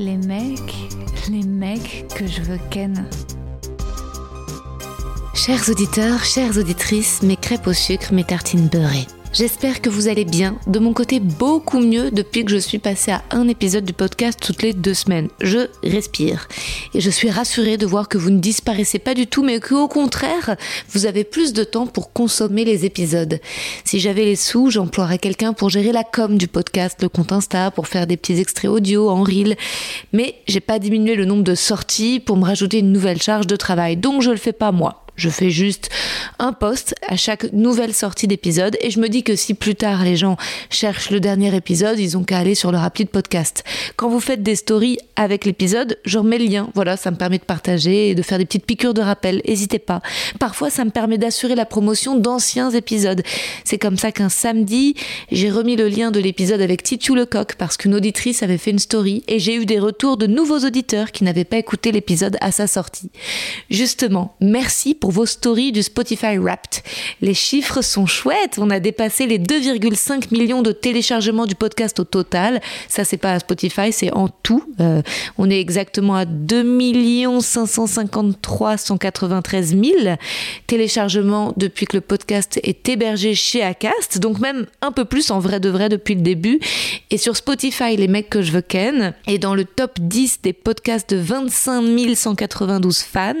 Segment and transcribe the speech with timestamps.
[0.00, 0.74] Les mecs,
[1.30, 3.06] les mecs que je veux ken.
[5.34, 9.06] Chers auditeurs, chères auditrices, mes crêpes au sucre, mes tartines beurrées.
[9.32, 10.58] J'espère que vous allez bien.
[10.66, 14.40] De mon côté, beaucoup mieux depuis que je suis passée à un épisode du podcast
[14.44, 15.28] toutes les deux semaines.
[15.40, 16.48] Je respire.
[16.94, 19.86] Et je suis rassurée de voir que vous ne disparaissez pas du tout, mais qu'au
[19.86, 20.56] contraire,
[20.88, 23.38] vous avez plus de temps pour consommer les épisodes.
[23.84, 27.70] Si j'avais les sous, j'emploierais quelqu'un pour gérer la com du podcast, le compte Insta,
[27.70, 29.56] pour faire des petits extraits audio en reel.
[30.12, 33.54] Mais j'ai pas diminué le nombre de sorties pour me rajouter une nouvelle charge de
[33.54, 33.96] travail.
[33.96, 34.99] Donc je le fais pas moi.
[35.20, 35.90] Je fais juste
[36.38, 40.02] un post à chaque nouvelle sortie d'épisode et je me dis que si plus tard
[40.02, 40.38] les gens
[40.70, 43.62] cherchent le dernier épisode, ils ont qu'à aller sur le rapide podcast.
[43.96, 46.70] Quand vous faites des stories avec l'épisode, je remets le lien.
[46.74, 49.42] Voilà, ça me permet de partager et de faire des petites piqûres de rappel.
[49.46, 50.00] N'hésitez pas.
[50.38, 53.22] Parfois, ça me permet d'assurer la promotion d'anciens épisodes.
[53.64, 54.94] C'est comme ça qu'un samedi,
[55.30, 58.78] j'ai remis le lien de l'épisode avec Titu Lecoq parce qu'une auditrice avait fait une
[58.78, 62.52] story et j'ai eu des retours de nouveaux auditeurs qui n'avaient pas écouté l'épisode à
[62.52, 63.10] sa sortie.
[63.68, 66.82] Justement, merci pour vos stories du Spotify Wrapped.
[67.20, 68.58] Les chiffres sont chouettes.
[68.58, 72.60] On a dépassé les 2,5 millions de téléchargements du podcast au total.
[72.88, 74.64] Ça, c'est pas à Spotify, c'est en tout.
[74.80, 75.02] Euh,
[75.38, 80.16] on est exactement à 2 553 193 000
[80.66, 84.18] téléchargements depuis que le podcast est hébergé chez Acast.
[84.18, 86.60] Donc même un peu plus en vrai de vrai depuis le début.
[87.10, 90.52] Et sur Spotify, les mecs que je veux ken est dans le top 10 des
[90.52, 91.80] podcasts de 25
[92.14, 93.34] 192 fans.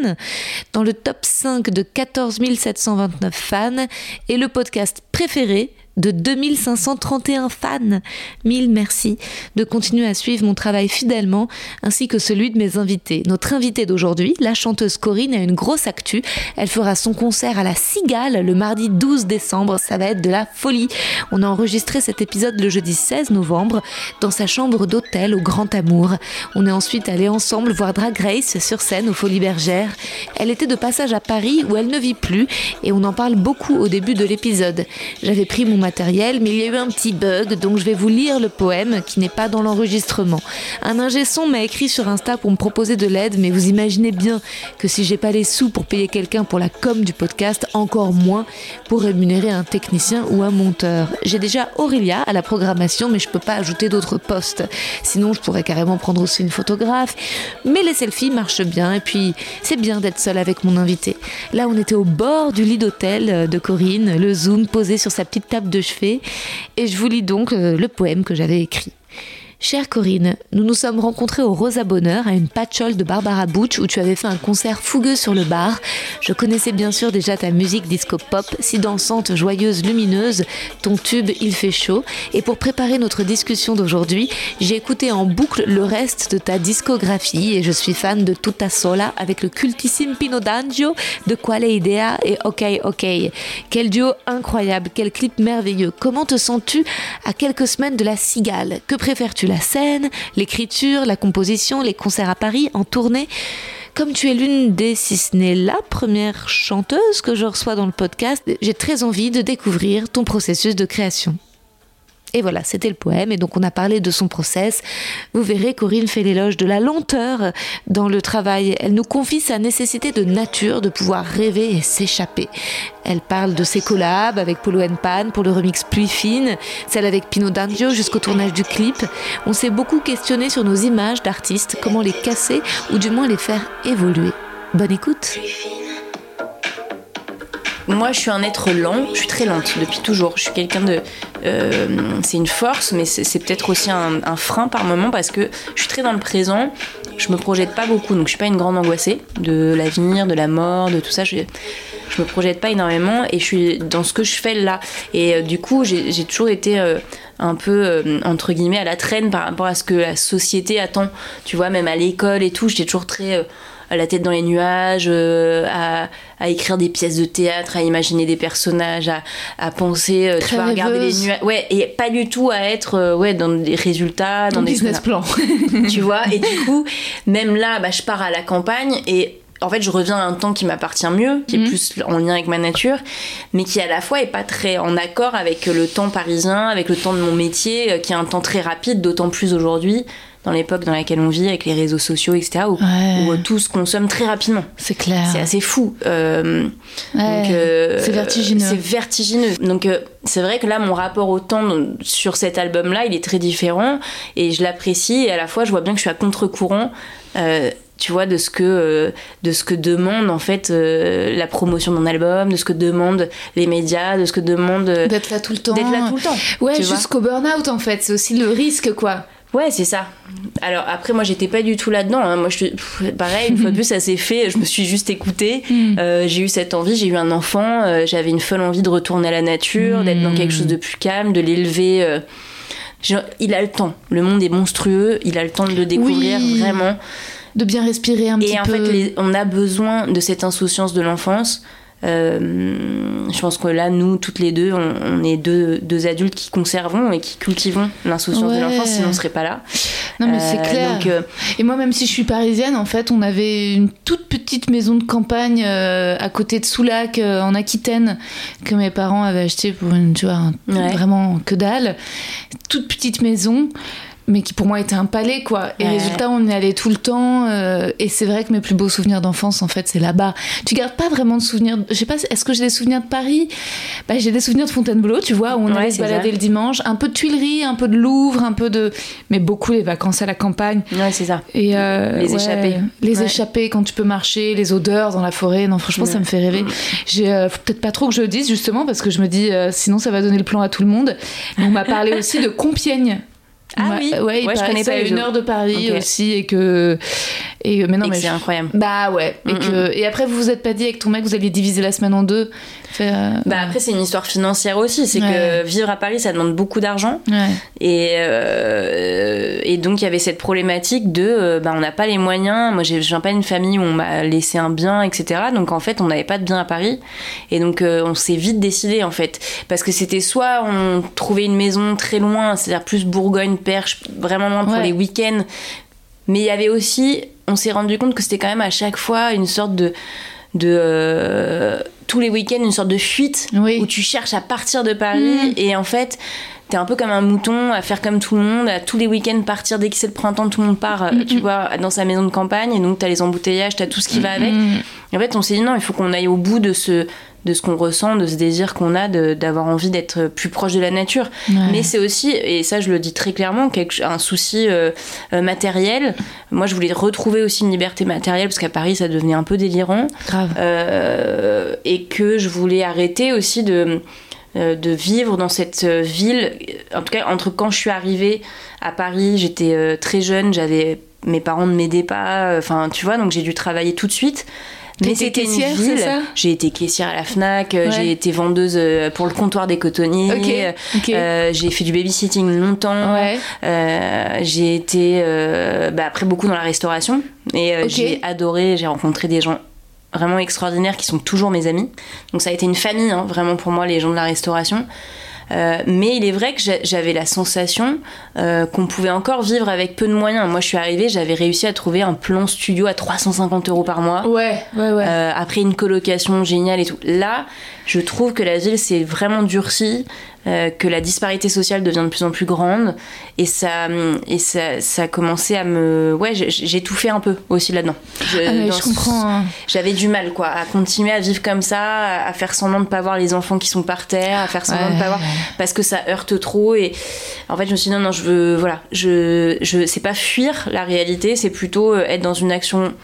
[0.72, 3.86] Dans le top 5 de 14 729 fans
[4.28, 8.00] et le podcast préféré de 2531 fans.
[8.44, 9.18] Mille merci
[9.56, 11.48] de continuer à suivre mon travail fidèlement,
[11.82, 13.22] ainsi que celui de mes invités.
[13.26, 16.22] Notre invitée d'aujourd'hui, la chanteuse Corinne, a une grosse actu.
[16.56, 19.78] Elle fera son concert à la Cigale le mardi 12 décembre.
[19.78, 20.88] Ça va être de la folie.
[21.32, 23.82] On a enregistré cet épisode le jeudi 16 novembre
[24.20, 26.14] dans sa chambre d'hôtel au Grand Amour.
[26.54, 29.94] On est ensuite allé ensemble voir Drag Race sur scène aux Folies Bergères.
[30.36, 32.46] Elle était de passage à Paris où elle ne vit plus
[32.82, 34.86] et on en parle beaucoup au début de l'épisode.
[35.22, 37.94] J'avais pris mon matériel, mais il y a eu un petit bug, donc je vais
[37.94, 40.40] vous lire le poème qui n'est pas dans l'enregistrement.
[40.82, 44.12] Un ingé son m'a écrit sur Insta pour me proposer de l'aide, mais vous imaginez
[44.12, 44.40] bien
[44.78, 48.12] que si j'ai pas les sous pour payer quelqu'un pour la com du podcast, encore
[48.12, 48.46] moins
[48.88, 51.08] pour rémunérer un technicien ou un monteur.
[51.24, 54.64] J'ai déjà Aurélia à la programmation, mais je peux pas ajouter d'autres postes.
[55.02, 57.16] Sinon, je pourrais carrément prendre aussi une photographe.
[57.64, 61.16] Mais les selfies marchent bien, et puis c'est bien d'être seule avec mon invité.
[61.52, 65.24] Là, on était au bord du lit d'hôtel de Corinne, le zoom posé sur sa
[65.24, 66.20] petite table de chevet,
[66.76, 68.92] et je vous lis donc euh, le poème que j'avais écrit.
[69.62, 73.78] Chère Corinne, nous nous sommes rencontrés au Rosa Bonheur à une patchole de Barbara Butch
[73.78, 75.78] où tu avais fait un concert fougueux sur le bar.
[76.22, 80.44] Je connaissais bien sûr déjà ta musique disco pop, si dansante, joyeuse, lumineuse,
[80.80, 82.04] ton tube Il fait chaud.
[82.32, 84.30] Et pour préparer notre discussion d'aujourd'hui,
[84.62, 88.70] j'ai écouté en boucle le reste de ta discographie et je suis fan de Tutta
[88.70, 90.94] Sola avec le cultissime Pino D'Angio
[91.26, 93.04] de Quale Idea et Ok Ok.
[93.68, 95.92] Quel duo incroyable, quel clip merveilleux.
[96.00, 96.82] Comment te sens-tu
[97.26, 98.80] à quelques semaines de la cigale?
[98.86, 103.28] Que préfères-tu la scène, l'écriture, la composition, les concerts à Paris, en tournée.
[103.94, 107.86] Comme tu es l'une des, si ce n'est la première chanteuse que je reçois dans
[107.86, 111.36] le podcast, j'ai très envie de découvrir ton processus de création.
[112.32, 113.32] Et voilà, c'était le poème.
[113.32, 114.82] Et donc, on a parlé de son process.
[115.34, 117.52] Vous verrez, Corinne fait l'éloge de la lenteur
[117.86, 118.76] dans le travail.
[118.80, 122.48] Elle nous confie sa nécessité de nature, de pouvoir rêver et s'échapper.
[123.04, 126.56] Elle parle de ses collabs avec Polo Pan pour le remix Pluie Fine,
[126.86, 129.04] celle avec Pino D'Angio jusqu'au tournage du clip.
[129.46, 132.62] On s'est beaucoup questionné sur nos images d'artistes, comment les casser
[132.92, 134.30] ou du moins les faire évoluer.
[134.74, 135.38] Bonne écoute!
[137.90, 139.06] Moi, je suis un être lent.
[139.12, 140.32] Je suis très lente depuis toujours.
[140.36, 141.00] Je suis quelqu'un de.
[141.44, 141.88] euh,
[142.22, 145.88] c'est une force, mais c'est peut-être aussi un, frein par moment parce que je suis
[145.88, 146.72] très dans le présent.
[147.18, 150.34] Je me projette pas beaucoup, donc je suis pas une grande angoissée de l'avenir, de
[150.34, 151.24] la mort, de tout ça.
[151.24, 151.36] Je,
[152.08, 154.80] je me projette pas énormément et je suis dans ce que je fais là.
[155.12, 156.98] Et euh, du coup, j'ai toujours été euh,
[157.38, 161.08] un peu entre guillemets à la traîne par rapport à ce que la société attend.
[161.44, 163.46] Tu vois, même à l'école et tout, j'étais toujours très
[163.96, 166.08] la tête dans les nuages, euh, à,
[166.38, 169.22] à écrire des pièces de théâtre, à imaginer des personnages, à,
[169.58, 171.42] à penser, euh, tu vois, à regarder les nuages.
[171.42, 174.72] Ouais, et pas du tout à être euh, ouais, dans des résultats, dans Ton des
[174.72, 175.22] business plan.
[175.90, 176.84] tu vois et du coup
[177.26, 180.32] même là bah, je pars à la campagne et en fait je reviens à un
[180.32, 181.68] temps qui m'appartient mieux qui est Mhm.
[181.68, 182.96] plus en lien avec ma nature
[183.52, 186.88] mais qui à la fois est pas très en accord avec le temps parisien avec
[186.88, 190.04] le temps de mon métier qui est un temps très rapide d'autant plus aujourd'hui
[190.44, 193.24] dans l'époque dans laquelle on vit avec les réseaux sociaux etc où, Ouais.
[193.26, 195.28] où, euh, tout se consomme très rapidement C'est clair.
[195.32, 195.94] c'est assez fou.
[196.06, 196.68] Euh,
[197.14, 198.64] Ouais, euh, c'est vertigineux.
[198.68, 199.54] C'est vertigineux.
[199.60, 201.68] Donc euh, c'est vrai que là, mon rapport au temps
[202.00, 204.00] sur cet album-là, il est très différent
[204.36, 205.24] et je l'apprécie.
[205.26, 206.90] Et à la fois, je vois bien que je suis à contre-courant.
[207.98, 209.10] tu vois de ce que euh,
[209.42, 213.28] de ce que demande en fait euh, la promotion d'un album de ce que demandent
[213.56, 215.74] les médias de ce que demande euh, D'être là tout le temps.
[215.74, 217.98] d'être là tout le temps Ouais, jusqu'au burn-out en fait.
[218.02, 219.26] C'est aussi le risque quoi.
[219.52, 220.06] Ouais, c'est ça.
[220.62, 222.20] Alors après, moi, j'étais pas du tout là-dedans.
[222.20, 222.36] hein.
[222.36, 223.50] Moi, je pff, pareil.
[223.50, 224.48] Une fois de plus, ça s'est fait.
[224.48, 225.62] Je me suis juste écoutée.
[225.68, 225.98] Mm.
[225.98, 226.94] Euh, j'ai eu cette envie.
[226.96, 227.82] J'ai eu un enfant.
[227.84, 230.76] euh, J'avais une folle envie de retourner à la nature, d'être dans quelque chose de
[230.76, 232.04] plus calme, de l'élever.
[232.04, 232.20] euh.
[233.40, 233.94] Il a le temps.
[234.10, 235.18] Le monde est monstrueux.
[235.24, 236.60] Il a le temps de le découvrir Oui.
[236.60, 236.96] vraiment.
[237.56, 238.72] De bien respirer un petit Et en peu.
[238.72, 241.62] fait, les- on a besoin de cette insouciance de l'enfance.
[242.02, 246.34] Euh, je pense que là, nous, toutes les deux, on, on est deux, deux adultes
[246.34, 248.56] qui conservons et qui cultivons l'insouciance Ouais.
[248.56, 249.60] de l'enfance, sinon on serait pas là.
[250.18, 250.92] Non mais c'est Euh, clair.
[250.94, 251.22] donc, euh,
[251.58, 254.94] Et moi, même si je suis parisienne, en fait, on avait une toute petite maison
[254.94, 258.18] de campagne à côté de Soulac, en Aquitaine,
[258.64, 260.92] que mes parents avaient acheté pour une, tu vois, un- Ouais.
[260.92, 261.96] vraiment que dalle.
[262.68, 263.68] Toute petite maison.
[264.28, 265.70] Mais qui pour moi était un palais, quoi.
[265.80, 265.90] Et Ouais.
[265.98, 267.46] résultat, on y allait tout le temps.
[267.48, 270.34] euh, et c'est vrai que mes plus beaux souvenirs d'enfance, en fait, c'est là-bas.
[270.66, 271.78] Tu gardes pas vraiment de souvenirs.
[271.88, 273.48] Je sais pas, est-ce que j'ai des souvenirs de Paris?
[274.08, 276.32] Bah, J'ai des souvenirs de Fontainebleau, tu vois, où on Ouais, allait se balader ça.
[276.32, 276.80] le dimanche.
[276.84, 278.92] Un peu de Tuileries, un peu de Louvre, un peu de.
[279.30, 280.82] Mais beaucoup les vacances à la campagne.
[280.92, 281.42] ouais, c'est ça.
[281.54, 282.76] Et euh, Les ouais, échappées.
[283.02, 285.66] Les échappées quand tu peux marcher, les odeurs dans la forêt.
[285.66, 286.64] Non, franchement, ça me fait rêver.
[287.06, 289.26] J'ai euh, faut peut-être pas trop que je le dise justement parce que je me
[289.26, 291.16] dis euh, sinon ça va donner le plan à tout le monde.
[291.58, 293.20] Mais on m'a parlé aussi de Compiègne.
[293.76, 294.12] Ah oui.
[294.12, 295.98] ouais, Ouais, je connais pas à une heure de Paris Ok.
[295.98, 296.98] aussi et que
[297.64, 298.70] et mais non Et mais c'est je- incroyable.
[298.74, 301.22] bah ouais et Mm, que et après vous vous êtes pas dit avec ton mec
[301.24, 302.50] vous alliez diviser la semaine en deux
[303.00, 305.62] euh, Bah après c'est une histoire financière aussi, c'est Ouais.
[305.62, 307.48] que vivre à Paris ça demande beaucoup d'argent ouais
[307.80, 312.06] et euh, et donc il y avait cette problématique de euh, bah on n'a pas
[312.06, 312.72] les moyens.
[312.74, 315.40] Moi je viens pas d'une famille où on m'a laissé un bien etc.
[315.54, 317.00] Donc en fait on n'avait pas de bien à Paris
[317.50, 319.38] et donc euh, on s'est vite décidé en fait
[319.68, 324.48] parce que c'était soit on trouvait une maison très loin, c'est-à-dire plus Bourgogne, Perche, vraiment
[324.48, 325.44] loin pour les week-ends.
[326.28, 328.96] Mais il y avait aussi, on s'est rendu compte que c'était quand même à chaque
[328.96, 329.92] fois une sorte de
[330.54, 333.78] de euh, tous les week-ends une sorte de fuite Oui.
[333.80, 335.52] où tu cherches à partir de Paris Mm.
[335.56, 336.18] et en fait
[336.70, 339.06] t'es un peu comme un mouton à faire comme tout le monde à tous les
[339.06, 341.90] week-ends partir dès que c'est le printemps tout le monde part euh, tu vois dans
[341.90, 344.52] sa maison de campagne et donc t'as les embouteillages t'as tout ce qui va avec
[345.12, 347.06] et en fait on s'est dit non il faut qu'on aille au bout de ce
[347.46, 350.80] de ce qu'on ressent de ce désir qu'on a d'avoir envie d'être plus proche de
[350.80, 351.54] la nature Ouais.
[351.72, 354.90] mais c'est aussi, et ça je le dis très clairement, quelque, un souci euh,
[355.32, 356.14] euh, matériel.
[356.50, 359.56] Moi je voulais retrouver aussi une liberté matérielle parce qu'à Paris ça devenait un peu
[359.56, 360.06] délirant.
[360.26, 364.02] grave Euh, et que je voulais arrêter aussi de,
[364.54, 366.52] de vivre dans cette euh, ville.
[366.94, 368.42] En tout cas, entre quand je suis arrivée
[368.80, 373.18] à Paris, j'étais euh, très jeune, j'avais mes parents ne m'aidaient pas, enfin tu vois,
[373.18, 374.46] donc j'ai dû travailler tout de suite.
[375.02, 376.04] Mais c'était une ville.
[376.34, 377.90] J'ai été caissière à la Fnac, euh, Ouais.
[377.92, 380.30] j'ai été vendeuse euh, pour le comptoir des cotonniers.
[381.08, 383.14] Euh, j'ai fait du babysitting longtemps.
[383.14, 387.22] ouais Euh, j'ai été euh, bah, après beaucoup dans la restauration
[387.54, 388.76] et euh, j'ai adoré.
[388.76, 389.58] J'ai rencontré des gens
[390.12, 391.90] vraiment extraordinaires qui sont toujours mes amis.
[392.32, 394.86] Donc ça a été une famille hein, vraiment pour moi les gens de la restauration.
[395.52, 397.98] Euh, mais il est vrai que j'a- j'avais la sensation
[398.36, 400.48] euh, qu'on pouvait encore vivre avec peu de moyens.
[400.48, 404.00] Moi, je suis arrivée, j'avais réussi à trouver un plan studio à 350 euros par
[404.00, 404.28] mois.
[404.28, 406.98] ouais ouais ouais Euh, après une colocation géniale et tout.
[407.02, 407.46] Là,
[407.90, 410.04] je trouve que la ville s'est vraiment durcie,
[410.46, 412.94] euh, que la disparité sociale devient de plus en plus grande,
[413.36, 413.88] et ça,
[414.28, 417.72] et ça, ça a commencé à me, ouais, j'ai- j'ai tout fait un peu aussi
[417.72, 417.96] là-dedans.
[418.20, 418.38] Je-
[418.70, 419.44] Ah, je comprends hein.
[419.66, 423.00] J'avais du mal, quoi, à continuer à vivre comme ça, à faire semblant de pas
[423.00, 425.16] voir les enfants qui sont par terre, à faire semblant de pas Ouais.
[425.16, 425.20] voir,
[425.58, 426.76] parce que ça heurte trop.
[426.76, 426.92] Et
[427.48, 430.14] en fait, je me suis dit non, non, je veux, voilà, je, je, c'est pas
[430.14, 432.94] fuir la réalité, c'est plutôt euh, être dans une action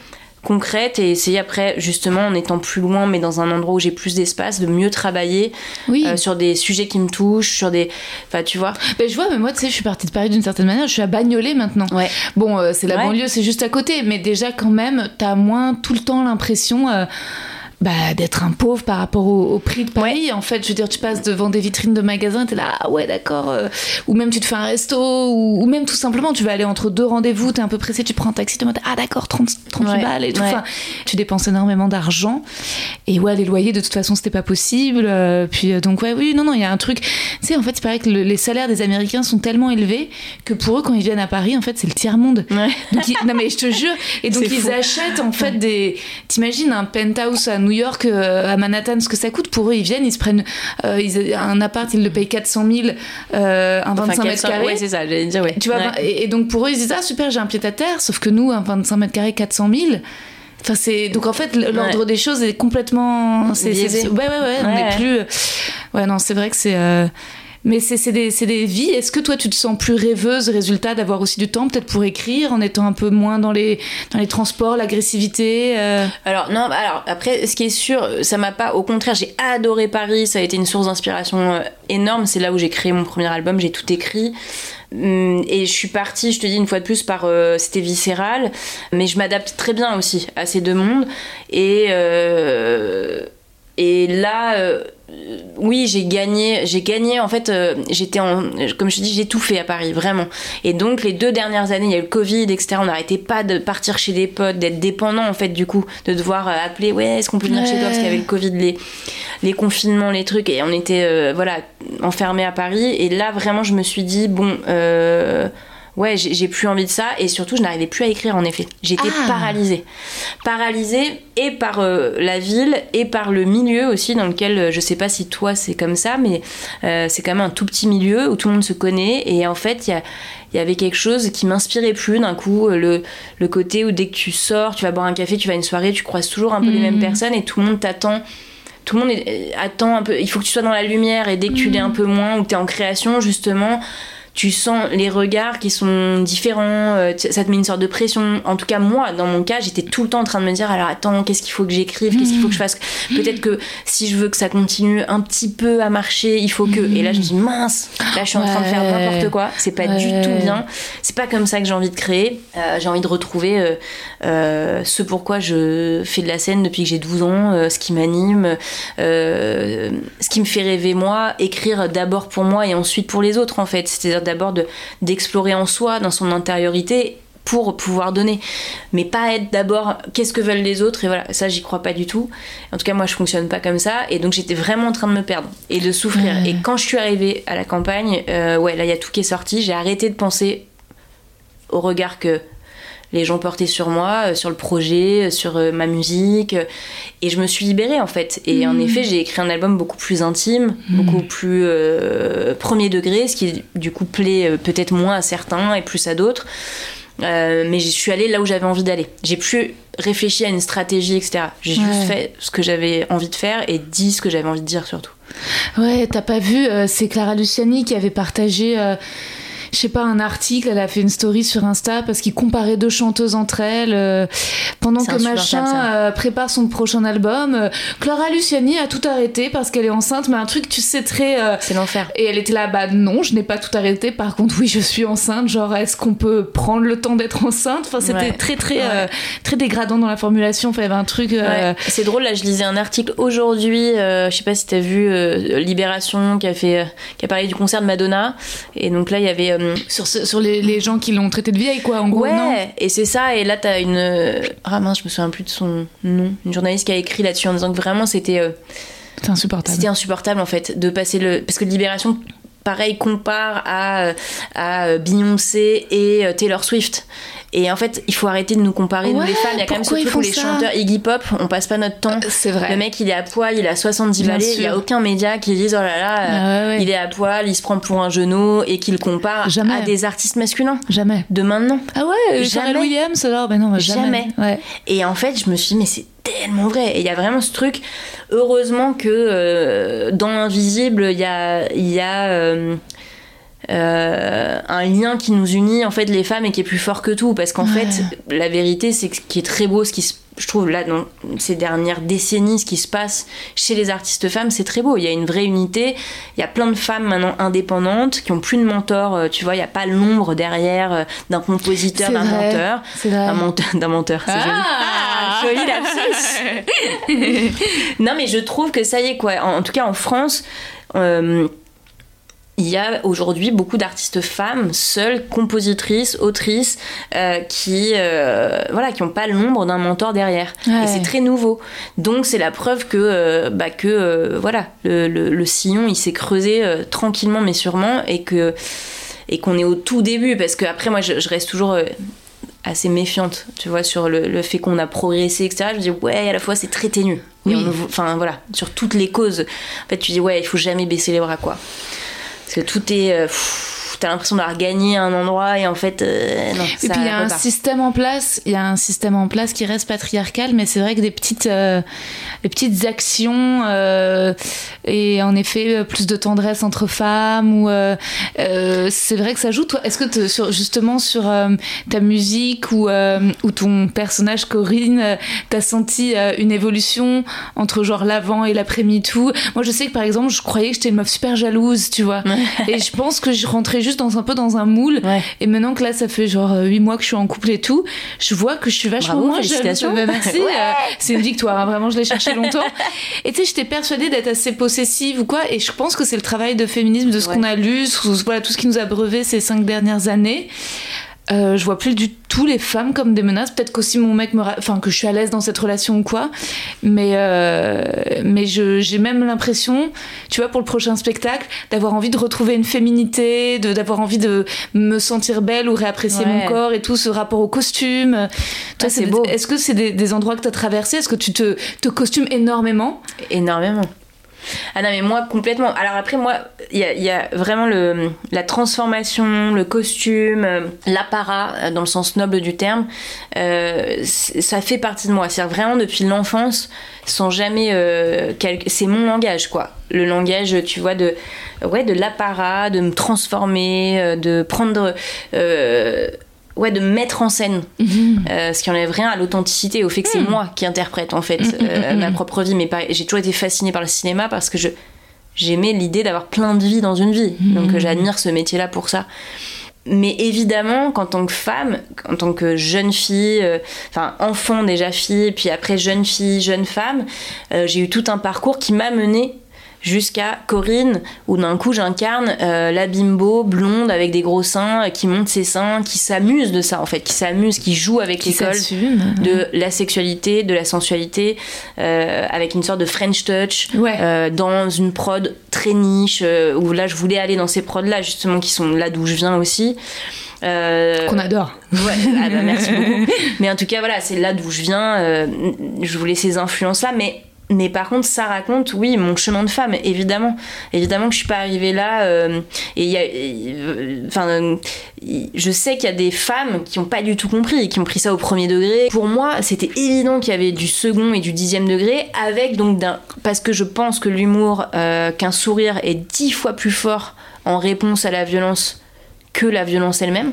[0.46, 3.90] concrètes et essayer après, justement, en étant plus loin, mais dans un endroit où j'ai
[3.90, 5.52] plus d'espace, de mieux travailler
[5.88, 6.04] Oui.
[6.06, 7.90] euh, sur des sujets qui me touchent, sur des.
[8.28, 8.72] Enfin, tu vois.
[8.98, 10.86] Ben, je vois, mais moi, tu sais, je suis partie de Paris d'une certaine manière.
[10.86, 11.86] Je suis à Bagnolet maintenant.
[11.92, 12.08] Ouais.
[12.36, 13.02] Bon, euh, c'est la Ouais.
[13.04, 14.02] banlieue, c'est juste à côté.
[14.04, 16.88] Mais déjà, quand même, t'as moins tout le temps l'impression.
[16.88, 17.04] euh,
[17.82, 20.32] bah, d'être un pauvre par rapport au, au prix de Paris.
[20.32, 22.88] En fait, je veux dire, tu passes devant des vitrines de magasins, t'es là, ah
[22.88, 23.50] ouais, d'accord.
[23.50, 23.68] euh,
[24.06, 26.64] ou même tu te fais un resto, ou, ou même tout simplement, tu vas aller
[26.64, 28.96] entre deux rendez-vous, t'es un peu pressé, tu prends un taxi, tu te dis, ah
[28.96, 29.48] d'accord, 30,
[29.84, 30.42] 38 Ouais, balles et tout.
[30.42, 30.48] ouais.
[30.48, 30.64] Enfin,
[31.04, 32.42] tu dépenses énormément d'argent.
[33.06, 35.04] Et ouais, les loyers, de toute façon, c'était pas possible.
[35.06, 37.00] Euh, puis euh, donc, ouais, oui, non, non, il y a un truc.
[37.00, 37.08] Tu
[37.42, 40.10] sais, en fait, il paraît que le- les salaires des Américains sont tellement élevés
[40.44, 42.44] que pour eux, quand ils viennent à Paris, en fait, c'est le tiers-monde.
[42.50, 42.68] Ouais.
[42.92, 43.92] Donc, ils- non mais je te jure.
[44.22, 44.68] Et donc ils fou.
[44.70, 45.96] achètent en fait des.
[46.28, 49.74] T'imagines un penthouse à New York, euh, à Manhattan, ce que ça coûte pour eux.
[49.74, 50.44] Ils viennent, ils se prennent
[50.84, 52.88] ils- un appart, ils le payent 400 000,
[53.34, 54.64] euh, un 25 Enfin, mètres 400 carrés.
[54.66, 55.54] Ouais, c'est ça, j'allais dire, ouais.
[55.60, 57.72] Tu vois, et, et donc pour eux, ils disent ah super, j'ai un pied à
[57.72, 58.00] terre.
[58.00, 60.00] Sauf que nous, un 25 mètres carrés, 400 000.
[60.62, 64.74] Enfin, c'est donc en fait l'ordre des choses est complètement c'est ouais ouais ouais, on
[64.74, 65.20] n'est plus
[65.94, 67.06] ouais non c'est vrai que c'est euh,
[67.66, 68.90] mais c'est c'est des, c'est des vies.
[68.90, 72.04] Est-ce que toi, tu te sens plus rêveuse, résultat, d'avoir aussi du temps, peut-être pour
[72.04, 73.80] écrire, en étant un peu moins dans les,
[74.12, 78.52] dans les transports, l'agressivité euh, Alors non, alors après, ce qui est sûr, ça m'a
[78.52, 78.74] pas.
[78.74, 80.28] Au contraire, j'ai adoré Paris.
[80.28, 82.24] Ça a été une source d'inspiration euh, énorme.
[82.26, 83.58] C'est là où j'ai créé mon premier album.
[83.58, 84.32] J'ai tout écrit.
[84.92, 87.80] Hum, Et je suis partie, je te dis une fois de plus, par euh, c'était
[87.80, 88.52] viscéral,
[88.92, 91.06] mais je m'adapte très bien aussi à ces deux mondes.
[91.50, 93.26] Et euh,
[93.78, 94.84] et là, euh,
[95.56, 97.20] oui, j'ai gagné, j'ai gagné.
[97.20, 98.42] En fait, euh, j'étais en,
[98.78, 100.26] comme je te dis, j'ai tout fait à Paris, vraiment.
[100.64, 102.76] Et donc les deux dernières années, il y a eu le Covid, etc.
[102.80, 106.14] On n'arrêtait pas de partir chez des potes, d'être dépendant en fait du coup, de
[106.14, 107.82] devoir euh, appeler, ouais, est-ce qu'on peut venir chez toi?
[107.82, 108.78] Parce qu'il y avait le Covid, les,
[109.42, 111.58] les confinements, les trucs, et on était euh, voilà
[112.02, 112.94] enfermés à Paris.
[112.98, 114.58] Et là, vraiment, je me suis dit bon.
[115.96, 118.66] Ouais, j'ai plus envie de ça et surtout je n'arrivais plus à écrire en effet.
[118.82, 119.28] J'étais Ah.
[119.28, 119.82] paralysée.
[120.44, 124.80] Paralysée et par euh, la ville et par le milieu aussi dans lequel euh, je
[124.80, 126.42] sais pas si toi c'est comme ça mais
[126.84, 129.46] euh, c'est quand même un tout petit milieu où tout le monde se connaît et
[129.46, 130.02] en fait il y a
[130.52, 133.02] il y avait quelque chose qui m'inspirait plus d'un coup le,
[133.38, 135.56] le côté où dès que tu sors, tu vas boire un café, tu vas à
[135.56, 138.22] une soirée, tu croises toujours un peu les mêmes personnes et tout le monde t'attend
[138.84, 140.18] tout le monde est- attend un peu.
[140.20, 142.04] Il faut que tu sois dans la lumière et dès que tu l'es un peu
[142.04, 143.80] moins ou que tu es en création, justement,
[144.36, 146.94] tu sens les regards qui sont différents.
[146.96, 148.42] euh, ça te met une sorte de pression.
[148.44, 150.52] En tout cas, moi, dans mon cas, j'étais tout le temps en train de me
[150.52, 152.78] dire alors attends, qu'est-ce qu'il faut que j'écrive Qu'est-ce qu'il faut que je fasse?
[153.08, 156.66] Peut-être que si je veux que ça continue un petit peu à marcher, il faut
[156.66, 156.80] que.
[156.80, 159.48] Et là, je me dis mince, là, je suis en train de faire n'importe quoi.
[159.56, 160.66] C'est pas du tout bien.
[161.00, 162.40] C'est pas comme ça que j'ai envie de créer.
[162.58, 163.74] Euh, j'ai envie de retrouver euh,
[164.24, 167.94] euh, ce pourquoi je fais de la scène depuis que j'ai 12 ans, ce qui
[167.94, 168.58] m'anime,
[168.98, 173.60] ce qui me fait rêver moi, écrire d'abord pour moi et ensuite pour les autres
[173.60, 173.88] en fait.
[173.88, 174.66] C'est-à-dire d'abord de-
[175.02, 178.40] d'explorer en soi, dans son intériorité pour pouvoir donner.
[178.92, 181.92] Mais pas être d'abord qu'est-ce que veulent les autres et voilà ça j'y crois pas
[181.92, 182.28] du tout.
[182.72, 185.06] En tout cas moi je fonctionne pas comme ça et donc j'étais vraiment en train
[185.06, 186.44] de me perdre et de souffrir.
[186.44, 189.12] Et quand je suis arrivée à la campagne euh, ouais là il y a tout
[189.12, 189.62] qui est sorti.
[189.62, 190.66] J'ai arrêté de penser
[191.68, 192.40] au regard que
[193.12, 196.54] les gens portaient sur moi, euh, sur le projet, euh, sur euh, ma musique.
[197.22, 198.40] Et je me suis libérée en fait.
[198.46, 203.28] Et en effet, j'ai écrit un album beaucoup plus intime, beaucoup plus euh, premier degré,
[203.28, 206.46] ce qui du coup plaît peut-être moins à certains et plus à d'autres.
[207.22, 209.06] Euh, mais je suis allée là où j'avais envie d'aller.
[209.22, 211.44] J'ai plus réfléchi à une stratégie, etc.
[211.62, 214.60] J'ai juste fait ce que j'avais envie de faire et dit ce que j'avais envie
[214.60, 215.12] de dire surtout.
[215.78, 218.76] Ouais, t'as pas vu, euh, c'est Clara Luciani qui avait partagé,
[219.76, 222.76] je sais pas, un article, elle a fait une story sur Insta parce qu'il comparait
[222.78, 224.26] deux chanteuses entre elles euh,
[224.80, 227.54] pendant que machin euh, prépare son prochain album.
[227.54, 227.68] euh,
[228.00, 231.38] Clara Luciani a tout arrêté parce qu'elle est enceinte, mais un truc, tu sais, très.
[231.40, 232.10] euh, C'est l'enfer.
[232.16, 234.10] et elle était là, bah non, je n'ai pas tout arrêté.
[234.12, 235.48] Par contre, oui, je suis enceinte.
[235.48, 237.84] Genre, est-ce qu'on peut prendre le temps d'être enceinte?
[237.86, 238.32] Enfin, c'était Ouais.
[238.32, 239.08] très, très, Ouais.
[239.42, 240.70] très dégradant dans la formulation.
[240.70, 241.32] Enfin, il y avait un truc.
[241.32, 241.74] Ouais.
[241.88, 245.10] C'est drôle, là je lisais un article aujourd'hui, je sais pas si t'as vu
[245.60, 246.86] Libération qui a fait,
[247.18, 248.36] qui a parlé du concert de Madonna,
[248.74, 249.56] et donc là il y avait
[249.88, 252.32] sur, ce- sur les, les gens qui l'ont traité de vieille, quoi, en gros, ouais,
[252.36, 255.44] non et c'est ça, et là t'as une, euh, ah mince, je me souviens plus
[255.44, 258.50] de son nom, une journaliste qui a écrit là-dessus en disant que vraiment c'était, euh,
[259.22, 259.74] C'est insupportable.
[259.74, 262.18] c'était insupportable en fait de passer le, parce que Libération
[262.64, 264.12] pareil compare à, euh,
[264.54, 267.06] à Beyoncé et Taylor Swift.
[267.58, 269.52] Et en fait, il faut arrêter de nous comparer, nous Ouais, les femmes.
[269.54, 271.78] Il y a quand même ce truc où les chanteurs Iggy Pop, on passe pas
[271.78, 272.20] notre temps.
[272.28, 272.68] C'est vrai.
[272.68, 275.00] Le mec, il est à poil, il a 70 Bien balais, il y a aucun
[275.00, 276.82] média qui dise oh là là, euh, Ah ouais, ouais.
[276.82, 279.72] il est à poil, il se prend pour un genou et qu'il compare Jamais.
[279.72, 281.24] à des artistes masculins Jamais.
[281.30, 281.80] de maintenant.
[281.94, 282.66] Ah ouais, Jamais.
[282.72, 284.28] Pharrell Williams alors Ben non, bah, jamais.
[284.36, 284.60] Jamais.
[284.86, 286.88] Et en fait, je me suis dit, mais c'est tellement vrai.
[286.96, 287.80] Et il y a vraiment ce truc.
[288.30, 292.74] Heureusement que euh, dans l'invisible, il y a, il y a euh,
[293.70, 297.02] euh, un lien qui nous unit, en fait, les femmes, et qui est plus fort
[297.02, 297.34] que tout.
[297.34, 297.86] Parce qu'en Ouais.
[297.86, 298.04] fait,
[298.34, 301.06] la vérité, c'est ce qui est très beau, ce qui se je trouve là dans
[301.38, 304.98] ces dernières décennies ce qui se passe chez les artistes femmes c'est très beau.
[304.98, 305.96] Il y a une vraie unité.
[306.36, 309.44] Il y a plein de femmes maintenant indépendantes qui ont plus de mentors euh, tu
[309.44, 309.54] vois.
[309.54, 312.82] Il n'y a pas l'ombre derrière euh, d'un compositeur d'un menteur.
[313.06, 314.52] D'un menteur d'un menteur c'est joli.
[314.52, 317.54] Ah joli lapsus.
[318.00, 319.36] Non mais je trouve que ça y est quoi.
[319.42, 320.44] En, en tout cas en France
[320.96, 321.48] euh,
[322.58, 326.78] il y a aujourd'hui beaucoup d'artistes femmes, seules, compositrices, autrices,
[327.14, 330.52] euh, qui euh, voilà, qui n'ont pas l'ombre d'un mentor derrière.
[330.66, 330.84] Ouais.
[330.84, 331.60] Et c'est très nouveau.
[331.98, 336.12] Donc c'est la preuve que euh, bah, que voilà, le, le- le sillon il s'est
[336.14, 338.54] creusé tranquillement mais sûrement et que
[339.28, 341.76] et qu'on est au tout début parce que après moi je, je reste toujours
[342.64, 345.66] assez méfiante, tu vois, sur le, le fait qu'on a progressé, etc.
[345.72, 347.22] Je me dis, ouais, à la fois, c'est très ténu.
[347.48, 349.42] Et on Enfin, voilà, sur toutes les causes.
[349.42, 351.56] En fait, tu dis, ouais, il faut jamais baisser les bras, quoi.
[352.46, 353.12] Parce que tout est.
[353.12, 353.28] euh,
[353.98, 356.64] T'as l'impression d'avoir gagné à un endroit et en fait, euh, non.
[356.64, 359.14] Et ça puis il y a un système en place, il y a un système
[359.14, 361.80] en place qui reste patriarcal, mais c'est vrai que des petites, euh,
[362.42, 364.34] des petites actions euh,
[364.84, 367.68] et en effet plus de tendresse entre femmes ou
[368.36, 369.64] c'est vrai que ça joue.
[369.64, 371.24] Toi, est-ce que sur, justement sur
[371.90, 375.18] ta musique ou ou ton personnage Corinne,
[375.50, 377.24] t'as senti une évolution
[377.56, 380.74] entre genre l'avant et l'après MeToo Moi, je sais que par exemple, je croyais que
[380.74, 382.22] j'étais une meuf super jalouse, tu vois,
[382.68, 385.00] et je pense que je rentrais juste dans un peu dans un moule.
[385.02, 385.22] Ouais.
[385.40, 387.60] Et maintenant que là, ça fait genre 8 mois que je suis en couple et
[387.60, 387.84] tout,
[388.18, 389.94] je vois que je suis vachement Bravo, moins félicitations.
[389.94, 390.38] Bah, merci.
[390.38, 390.46] Ouais.
[390.46, 392.60] euh, c'est une victoire, hein, vraiment, je l'ai cherché longtemps.
[393.24, 395.40] Et tu sais, j'étais persuadée d'être assez possessive ou quoi.
[395.50, 397.36] Et je pense que c'est le travail de féminisme, de ce Ouais.
[397.36, 397.86] qu'on a lu,
[398.24, 400.48] voilà, tout ce qui nous a breuvé ces cinq dernières années.
[401.32, 403.50] Euh, je vois plus du tout les femmes comme des menaces.
[403.50, 406.02] Peut-être qu'aussi mon mec me, enfin que je suis à l'aise dans cette relation ou
[406.04, 406.30] quoi.
[406.84, 407.82] Mais euh,
[408.24, 409.90] mais je- j'ai même l'impression,
[410.30, 414.18] tu vois, pour le prochain spectacle, d'avoir envie de retrouver une féminité, de d'avoir envie
[414.18, 416.32] de me sentir belle ou réapprécier Ouais.
[416.44, 418.12] mon corps et tout ce rapport au costume.
[418.78, 419.24] Toi, Ah, c'est beau.
[419.24, 420.98] Est-ce que c'est des, des endroits que tu as traversés?
[420.98, 423.02] Est-ce que tu te, te costumes énormément?
[423.30, 423.82] Énormément.
[424.74, 425.72] Ah non, mais moi, complètement.
[425.74, 426.34] Alors après, moi,
[426.70, 432.16] il y a, vraiment le, la transformation, le costume, euh, l'apparat, euh, dans le sens
[432.16, 432.86] noble du terme,
[433.36, 435.28] euh, ça fait partie de moi.
[435.28, 436.70] C'est-à-dire vraiment depuis l'enfance,
[437.04, 437.72] sans jamais...
[438.66, 439.70] C'est mon langage, quoi.
[439.90, 441.14] Le langage, tu vois, de,
[441.64, 444.94] ouais, de l'apparat, de me transformer, de prendre...
[446.56, 447.62] ouais, de me mettre en scène.
[448.30, 451.22] Euh, ce qui enlève rien à l'authenticité, au fait que c'est moi qui interprète en
[451.22, 452.54] fait euh, ma propre vie.
[452.54, 454.68] Mais j'ai toujours été fascinée par le cinéma parce que je
[455.34, 457.34] j'aimais l'idée d'avoir plein de vies dans une vie.
[457.40, 459.06] Donc euh, j'admire ce métier-là pour ça.
[459.86, 463.58] Mais évidemment, qu'en tant que femme, en tant que jeune fille, euh,
[463.90, 467.04] enfin enfant déjà fille, puis après jeune fille, jeune femme,
[467.66, 469.34] j'ai eu tout un parcours qui m'a menée
[469.86, 474.88] jusqu'à Corinne, où d'un coup j'incarne euh, la bimbo blonde avec des gros seins, euh,
[474.90, 478.24] qui monte ses seins, qui s'amuse de ça en fait, qui s'amuse, qui joue avec
[478.24, 478.56] l'école
[479.22, 481.36] de la sexualité, de la sensualité,
[481.78, 483.96] euh, avec une sorte de French touch, Ouais.
[484.00, 486.22] euh, dans une prod très niche,
[486.56, 489.36] où là je voulais aller dans ces prods-là, justement, qui sont là d'où je viens
[489.36, 489.76] aussi.
[490.42, 491.52] Euh, Qu'on adore.
[491.72, 491.78] Ouais,
[492.22, 493.10] ah bah, merci beaucoup.
[493.40, 494.96] Mais en tout cas, voilà, c'est là d'où je viens.
[494.98, 495.26] euh,
[495.80, 497.22] je voulais ces influences-là, mais.
[497.48, 500.36] Mais par contre, ça raconte, oui, mon chemin de femme, évidemment.
[500.72, 502.02] Évidemment que je suis pas arrivée là.
[502.02, 502.40] euh,
[502.74, 504.56] et il euh, enfin, euh,
[505.34, 507.84] je sais qu'il y a des femmes qui ont pas du tout compris, qui ont
[507.84, 508.88] pris ça au premier degré.
[508.90, 512.78] Pour moi, c'était évident qu'il y avait du second et du dixième degré, avec donc
[512.78, 517.14] d'un, parce que je pense que l'humour, euh, qu'un sourire est dix fois plus fort
[517.44, 518.80] en réponse à la violence
[519.38, 520.32] que la violence elle-même.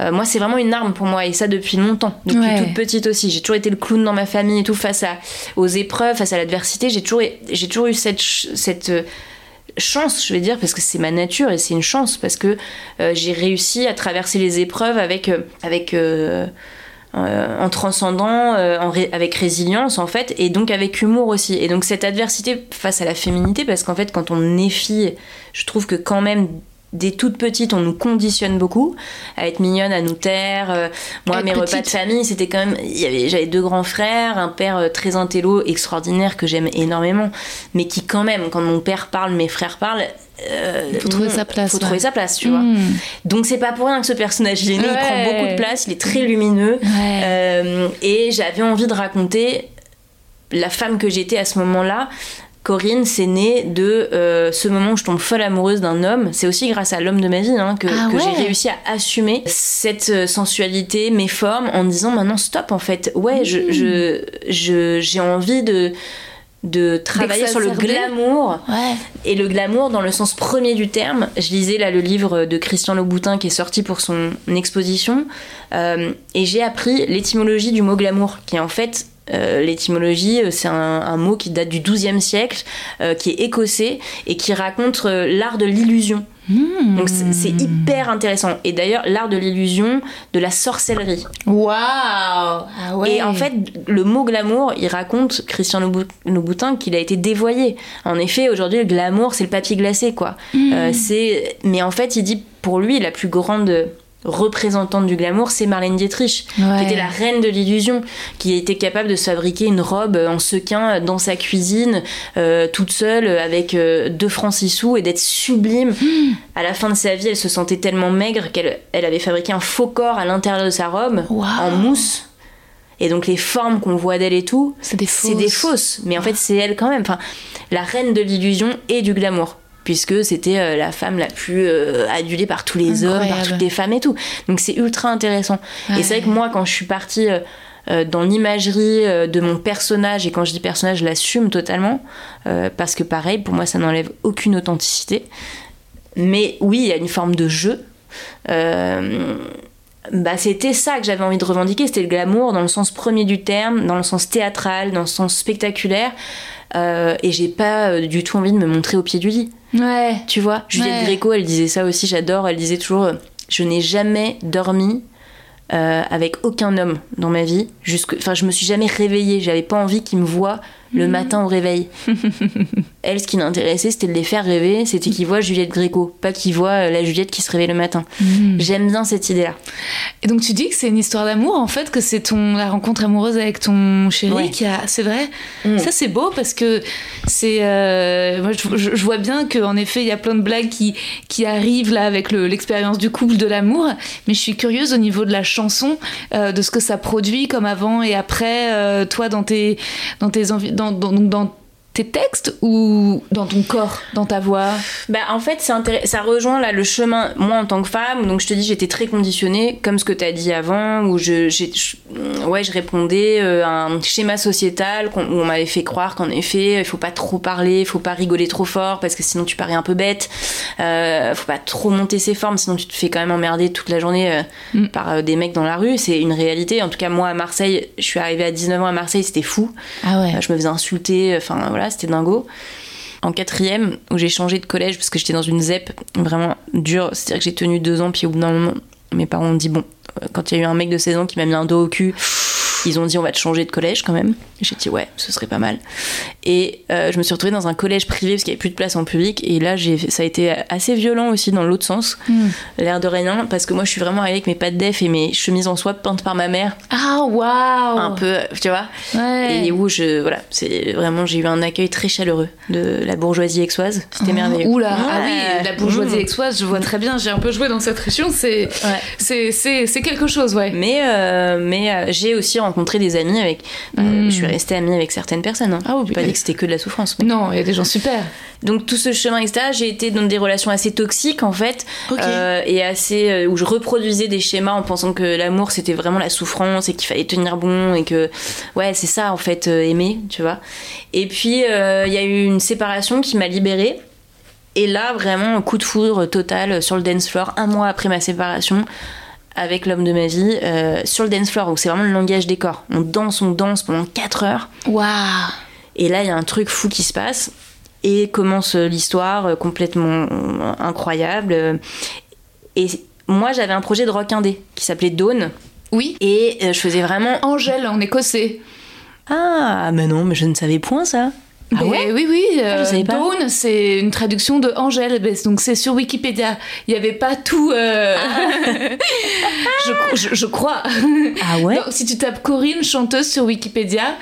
[0.00, 2.58] Euh, moi, c'est vraiment une arme pour moi, et ça depuis longtemps, depuis Ouais.
[2.64, 3.30] toute petite aussi.
[3.30, 5.16] J'ai toujours été le clown dans ma famille et tout, face à,
[5.56, 6.90] aux épreuves, face à l'adversité.
[6.90, 9.02] J'ai toujours, j'ai toujours eu cette, cette euh,
[9.78, 12.56] chance, je vais dire, parce que c'est ma nature et c'est une chance, parce que
[13.00, 15.30] euh, j'ai réussi à traverser les épreuves avec.
[15.62, 16.46] avec euh,
[17.14, 21.54] en transcendant, en ré- avec résilience en fait, et donc avec humour aussi.
[21.62, 25.14] Et donc cette adversité face à la féminité, parce qu'en fait quand on est fille,
[25.52, 26.48] je trouve que quand même
[26.92, 28.94] dès toute petite, on nous conditionne beaucoup
[29.36, 30.70] à être mignonne, à nous taire.
[30.70, 30.88] Euh,
[31.26, 32.76] moi, mes repas de famille, c'était quand même.
[32.84, 37.30] il J'avais deux grands frères, un père euh, très intello, extraordinaire, que j'aime énormément,
[37.74, 40.02] mais qui, quand même, quand mon père parle, mes frères parlent.
[40.50, 41.82] euh, Faut trouver non, sa place, Faut ouais.
[41.82, 42.58] trouver sa place, tu vois.
[42.58, 42.78] Mmh.
[43.24, 45.56] Donc, c'est pas pour rien que ce personnage, il est né, il prend beaucoup de
[45.56, 46.78] place, il est très lumineux.
[46.82, 47.20] Ouais.
[47.24, 49.68] Euh, et j'avais envie de raconter
[50.50, 52.10] la femme que j'étais à ce moment-là.
[52.62, 56.28] Corinne, c'est né de euh, ce moment où je tombe folle amoureuse d'un homme.
[56.32, 58.76] C'est aussi grâce à l'homme de ma vie hein, que, Ah que j'ai réussi à
[58.92, 63.10] assumer cette euh, sensualité, mes formes, en me disant maintenant stop en fait.
[63.16, 63.72] Ouais, je, Mmh.
[63.72, 65.92] je, je- j'ai envie de,
[66.62, 68.60] de travailler sur le glamour.
[68.68, 68.94] Ouais.
[69.24, 72.56] Et le glamour, dans le sens premier du terme, je lisais là le livre de
[72.58, 75.26] Christian Louboutin qui est sorti pour son exposition,
[75.74, 80.50] euh, et j'ai appris l'étymologie du mot glamour, qui est en fait Euh, L'étymologie, euh,
[80.50, 82.64] c'est un, un mot qui date du XIIe siècle,
[83.00, 86.24] euh, qui est écossais et qui raconte euh, l'art de l'illusion.
[86.96, 88.58] Donc c'est hyper intéressant.
[88.64, 90.00] Et d'ailleurs, l'art de l'illusion,
[90.32, 91.24] de la sorcellerie.
[91.46, 93.12] Waouh Ah ouais.
[93.16, 93.52] Et en fait,
[93.86, 97.76] le mot glamour, il raconte, Christian Loubou- Louboutin, qu'il a été dévoyé.
[98.04, 100.36] En effet, aujourd'hui, le glamour, c'est le papier glacé, quoi.
[100.56, 101.56] Euh, c'est...
[101.62, 103.88] Mais en fait, il dit, pour lui, la plus grande
[104.24, 106.78] représentante du glamour, c'est Marlène Dietrich, Ouais.
[106.78, 108.02] qui était la reine de l'illusion,
[108.38, 112.02] qui était capable de se fabriquer une robe en sequin dans sa cuisine,
[112.36, 115.94] euh, toute seule, avec euh, deux francs six sous, et d'être sublime.
[116.54, 119.52] À la fin de sa vie, elle se sentait tellement maigre qu'elle elle avait fabriqué
[119.52, 121.44] un faux corps à l'intérieur de sa robe, Wow.
[121.44, 122.28] en mousse.
[123.00, 126.00] Et donc les formes qu'on voit d'elle et tout, C'est des c'est des fausses.
[126.04, 127.00] Mais en fait, c'est elle quand même.
[127.00, 127.18] Enfin,
[127.72, 129.56] la reine de l'illusion et du glamour.
[129.84, 133.60] Puisque c'était euh, la femme la plus euh, adulée par tous les hommes, par toutes
[133.60, 134.14] les femmes et tout.
[134.48, 135.58] Donc c'est ultra intéressant.
[135.98, 137.28] Et c'est vrai que moi, quand je suis partie
[137.90, 142.00] euh, dans l'imagerie euh, de mon personnage, et quand je dis personnage, je l'assume totalement,
[142.76, 145.24] parce que pareil, pour moi, ça n'enlève aucune authenticité.
[146.16, 147.84] Mais oui, il y a une forme de jeu.
[150.12, 153.24] Bah, c'était ça que j'avais envie de revendiquer, c'était le glamour dans le sens premier
[153.24, 156.10] du terme, dans le sens théâtral, dans le sens spectaculaire.
[156.74, 159.50] Euh, et j'ai pas du tout envie de me montrer au pied du lit.
[159.74, 160.16] Ouais.
[160.26, 161.04] Tu vois, Juliette Ouais.
[161.04, 162.48] Gréco, elle disait ça aussi, j'adore.
[162.48, 163.14] Elle disait toujours euh,
[163.48, 165.02] Je n'ai jamais dormi
[165.72, 167.68] euh, avec aucun homme dans ma vie.
[167.82, 168.14] Jusque...
[168.18, 169.40] Enfin, je me suis jamais réveillée.
[169.40, 170.60] J'avais pas envie qu'ils me voient
[170.94, 171.88] le matin au réveil.
[173.02, 174.84] elle, ce qui l'intéressait, c'était de les faire rêver.
[174.86, 177.74] C'était qu'ils voient Juliette Gréco, pas qu'ils voient euh, la Juliette qui se réveille le
[177.74, 178.04] matin.
[178.58, 179.54] J'aime bien cette idée-là.
[180.22, 182.68] Et donc tu dis que c'est une histoire d'amour en fait, que c'est ton la
[182.70, 184.50] rencontre amoureuse avec ton chéri Ouais.
[184.50, 185.28] qui a, c'est vrai?
[185.64, 185.78] Mm.
[185.78, 186.80] Ça c'est beau parce que
[187.26, 190.94] c'est, euh, moi je, vois bien qu'en effet il y a plein de blagues qui
[191.28, 193.88] qui arrivent là avec le- l'expérience du couple, de l'amour,
[194.28, 195.98] mais je suis curieuse au niveau de la chanson,
[196.34, 199.76] euh, de ce que ça produit comme avant et après, euh, toi dans tes
[200.20, 201.50] dans tes envies, dans, dans, dans
[201.94, 204.70] tes textes ou dans ton corps, dans ta voix?
[205.08, 208.46] Bah en fait ça rejoint là le chemin moi en tant que femme donc je
[208.46, 211.48] te dis j'étais très conditionnée comme ce que tu as dit avant où je
[212.46, 216.78] ouais je répondais euh, à un schéma sociétal où on m'avait fait croire qu'en effet
[216.80, 219.56] il faut pas trop parler il faut pas rigoler trop fort parce que sinon tu
[219.56, 220.30] parais un peu bête
[220.80, 223.88] euh, faut pas trop monter ses formes sinon tu te fais quand même emmerder toute
[223.88, 224.42] la journée euh,
[224.74, 224.86] Mm.
[224.88, 227.34] par euh, des mecs dans la rue c'est une réalité en tout cas moi à
[227.34, 229.70] Marseille je suis arrivée à 19 ans à Marseille c'était fou
[230.04, 230.32] Ah ouais.
[230.40, 232.46] Je me faisais insulter, enfin voilà, c'était dingo.
[233.22, 237.10] En quatrième, où j'ai changé de collège parce que j'étais dans une ZEP vraiment dure,
[237.12, 238.74] c'est-à-dire que j'ai tenu deux ans, puis au bout d'un moment,
[239.14, 239.84] mes parents ont dit bon,
[240.22, 241.64] euh, quand il y a eu un mec de 16 ans qui m'a mis un
[241.64, 242.14] dos au cul,
[242.86, 244.34] ils ont dit on va te changer de collège quand même.
[244.60, 245.78] J'ai dit ouais, ce serait pas mal.
[246.44, 248.70] Et euh, je me suis retrouvée dans un collège privé parce qu'il n'y avait plus
[248.70, 249.40] de place en public.
[249.44, 252.18] Et là, j'ai, ça a été assez violent aussi dans l'autre sens,
[252.78, 255.08] l'air de rien, parce que moi je suis vraiment arrivée avec mes pattes def et
[255.08, 257.98] mes chemises en soie peintes par ma mère, Ah waouh.
[257.98, 258.86] un peu, tu vois.
[259.14, 259.66] Ouais.
[259.66, 263.62] Et où je, voilà, c'est vraiment, j'ai eu un accueil très chaleureux de la bourgeoisie
[263.62, 264.06] aixoise.
[264.10, 264.68] C'était merveilleux.
[264.68, 264.96] Oula, Ouais.
[265.10, 266.20] ah oui, la bourgeoisie Mmh.
[266.24, 269.00] aixoise, je vois très bien, j'ai un peu joué dans cette région, c'est Ouais.
[269.18, 270.70] c'est c'est c'est quelque chose, ouais.
[270.72, 273.60] Mais, euh, mais euh, j'ai aussi rencontré des amis avec.
[273.94, 274.30] bah, Mm.
[274.30, 275.72] Je suis restée amie avec certaines personnes.
[275.74, 275.78] Hein.
[275.86, 277.16] Ah oui, pas dit que c'était que de la souffrance.
[277.18, 278.22] mais- Non, il y a des gens super.
[278.62, 282.62] Donc tout ce chemin, etc., j'ai été dans des relations assez toxiques en fait, euh,
[282.64, 286.30] et assez euh, où je reproduisais des schémas en pensant que l'amour c'était vraiment la
[286.30, 288.30] souffrance et qu'il fallait tenir bon et que
[288.76, 290.58] ouais c'est ça en fait euh, aimer, tu vois.
[291.12, 293.98] Et puis euh, il y a eu une séparation qui m'a libérée.
[294.74, 298.08] Et là vraiment un coup de foudre total sur le dance floor un mois après
[298.08, 298.84] ma séparation
[299.54, 302.46] avec l'homme de ma vie euh, sur le dance floor où c'est vraiment le langage
[302.46, 302.84] des corps.
[302.90, 304.68] On danse, on danse pendant 4 heures.
[304.86, 305.06] Waouh.
[305.96, 307.52] Et là, il y a un truc fou qui se passe.
[308.04, 310.26] Et commence euh, l'histoire euh, complètement
[310.80, 311.80] incroyable.
[312.74, 312.86] Et
[313.28, 315.50] moi, j'avais un projet de rock indé qui s'appelait Dawn.
[315.92, 316.16] Oui.
[316.20, 317.38] Et je faisais vraiment.
[317.42, 318.60] Angèle en écossais.
[319.28, 321.30] Ah, mais non, mais je ne savais point ça.
[321.74, 322.44] Ah Ben ouais oui, oui.
[322.60, 323.12] euh, Ah, pas.
[323.14, 325.20] Dawn, c'est une traduction de Angèle.
[325.44, 326.58] Donc c'est sur Wikipédia.
[326.86, 327.70] Il n'y avait pas tout.
[327.72, 328.16] euh,
[329.86, 329.92] je,
[330.28, 330.82] je- je crois.
[331.42, 334.16] Ah ouais Donc, si tu tapes Corinne, chanteuse sur Wikipédia,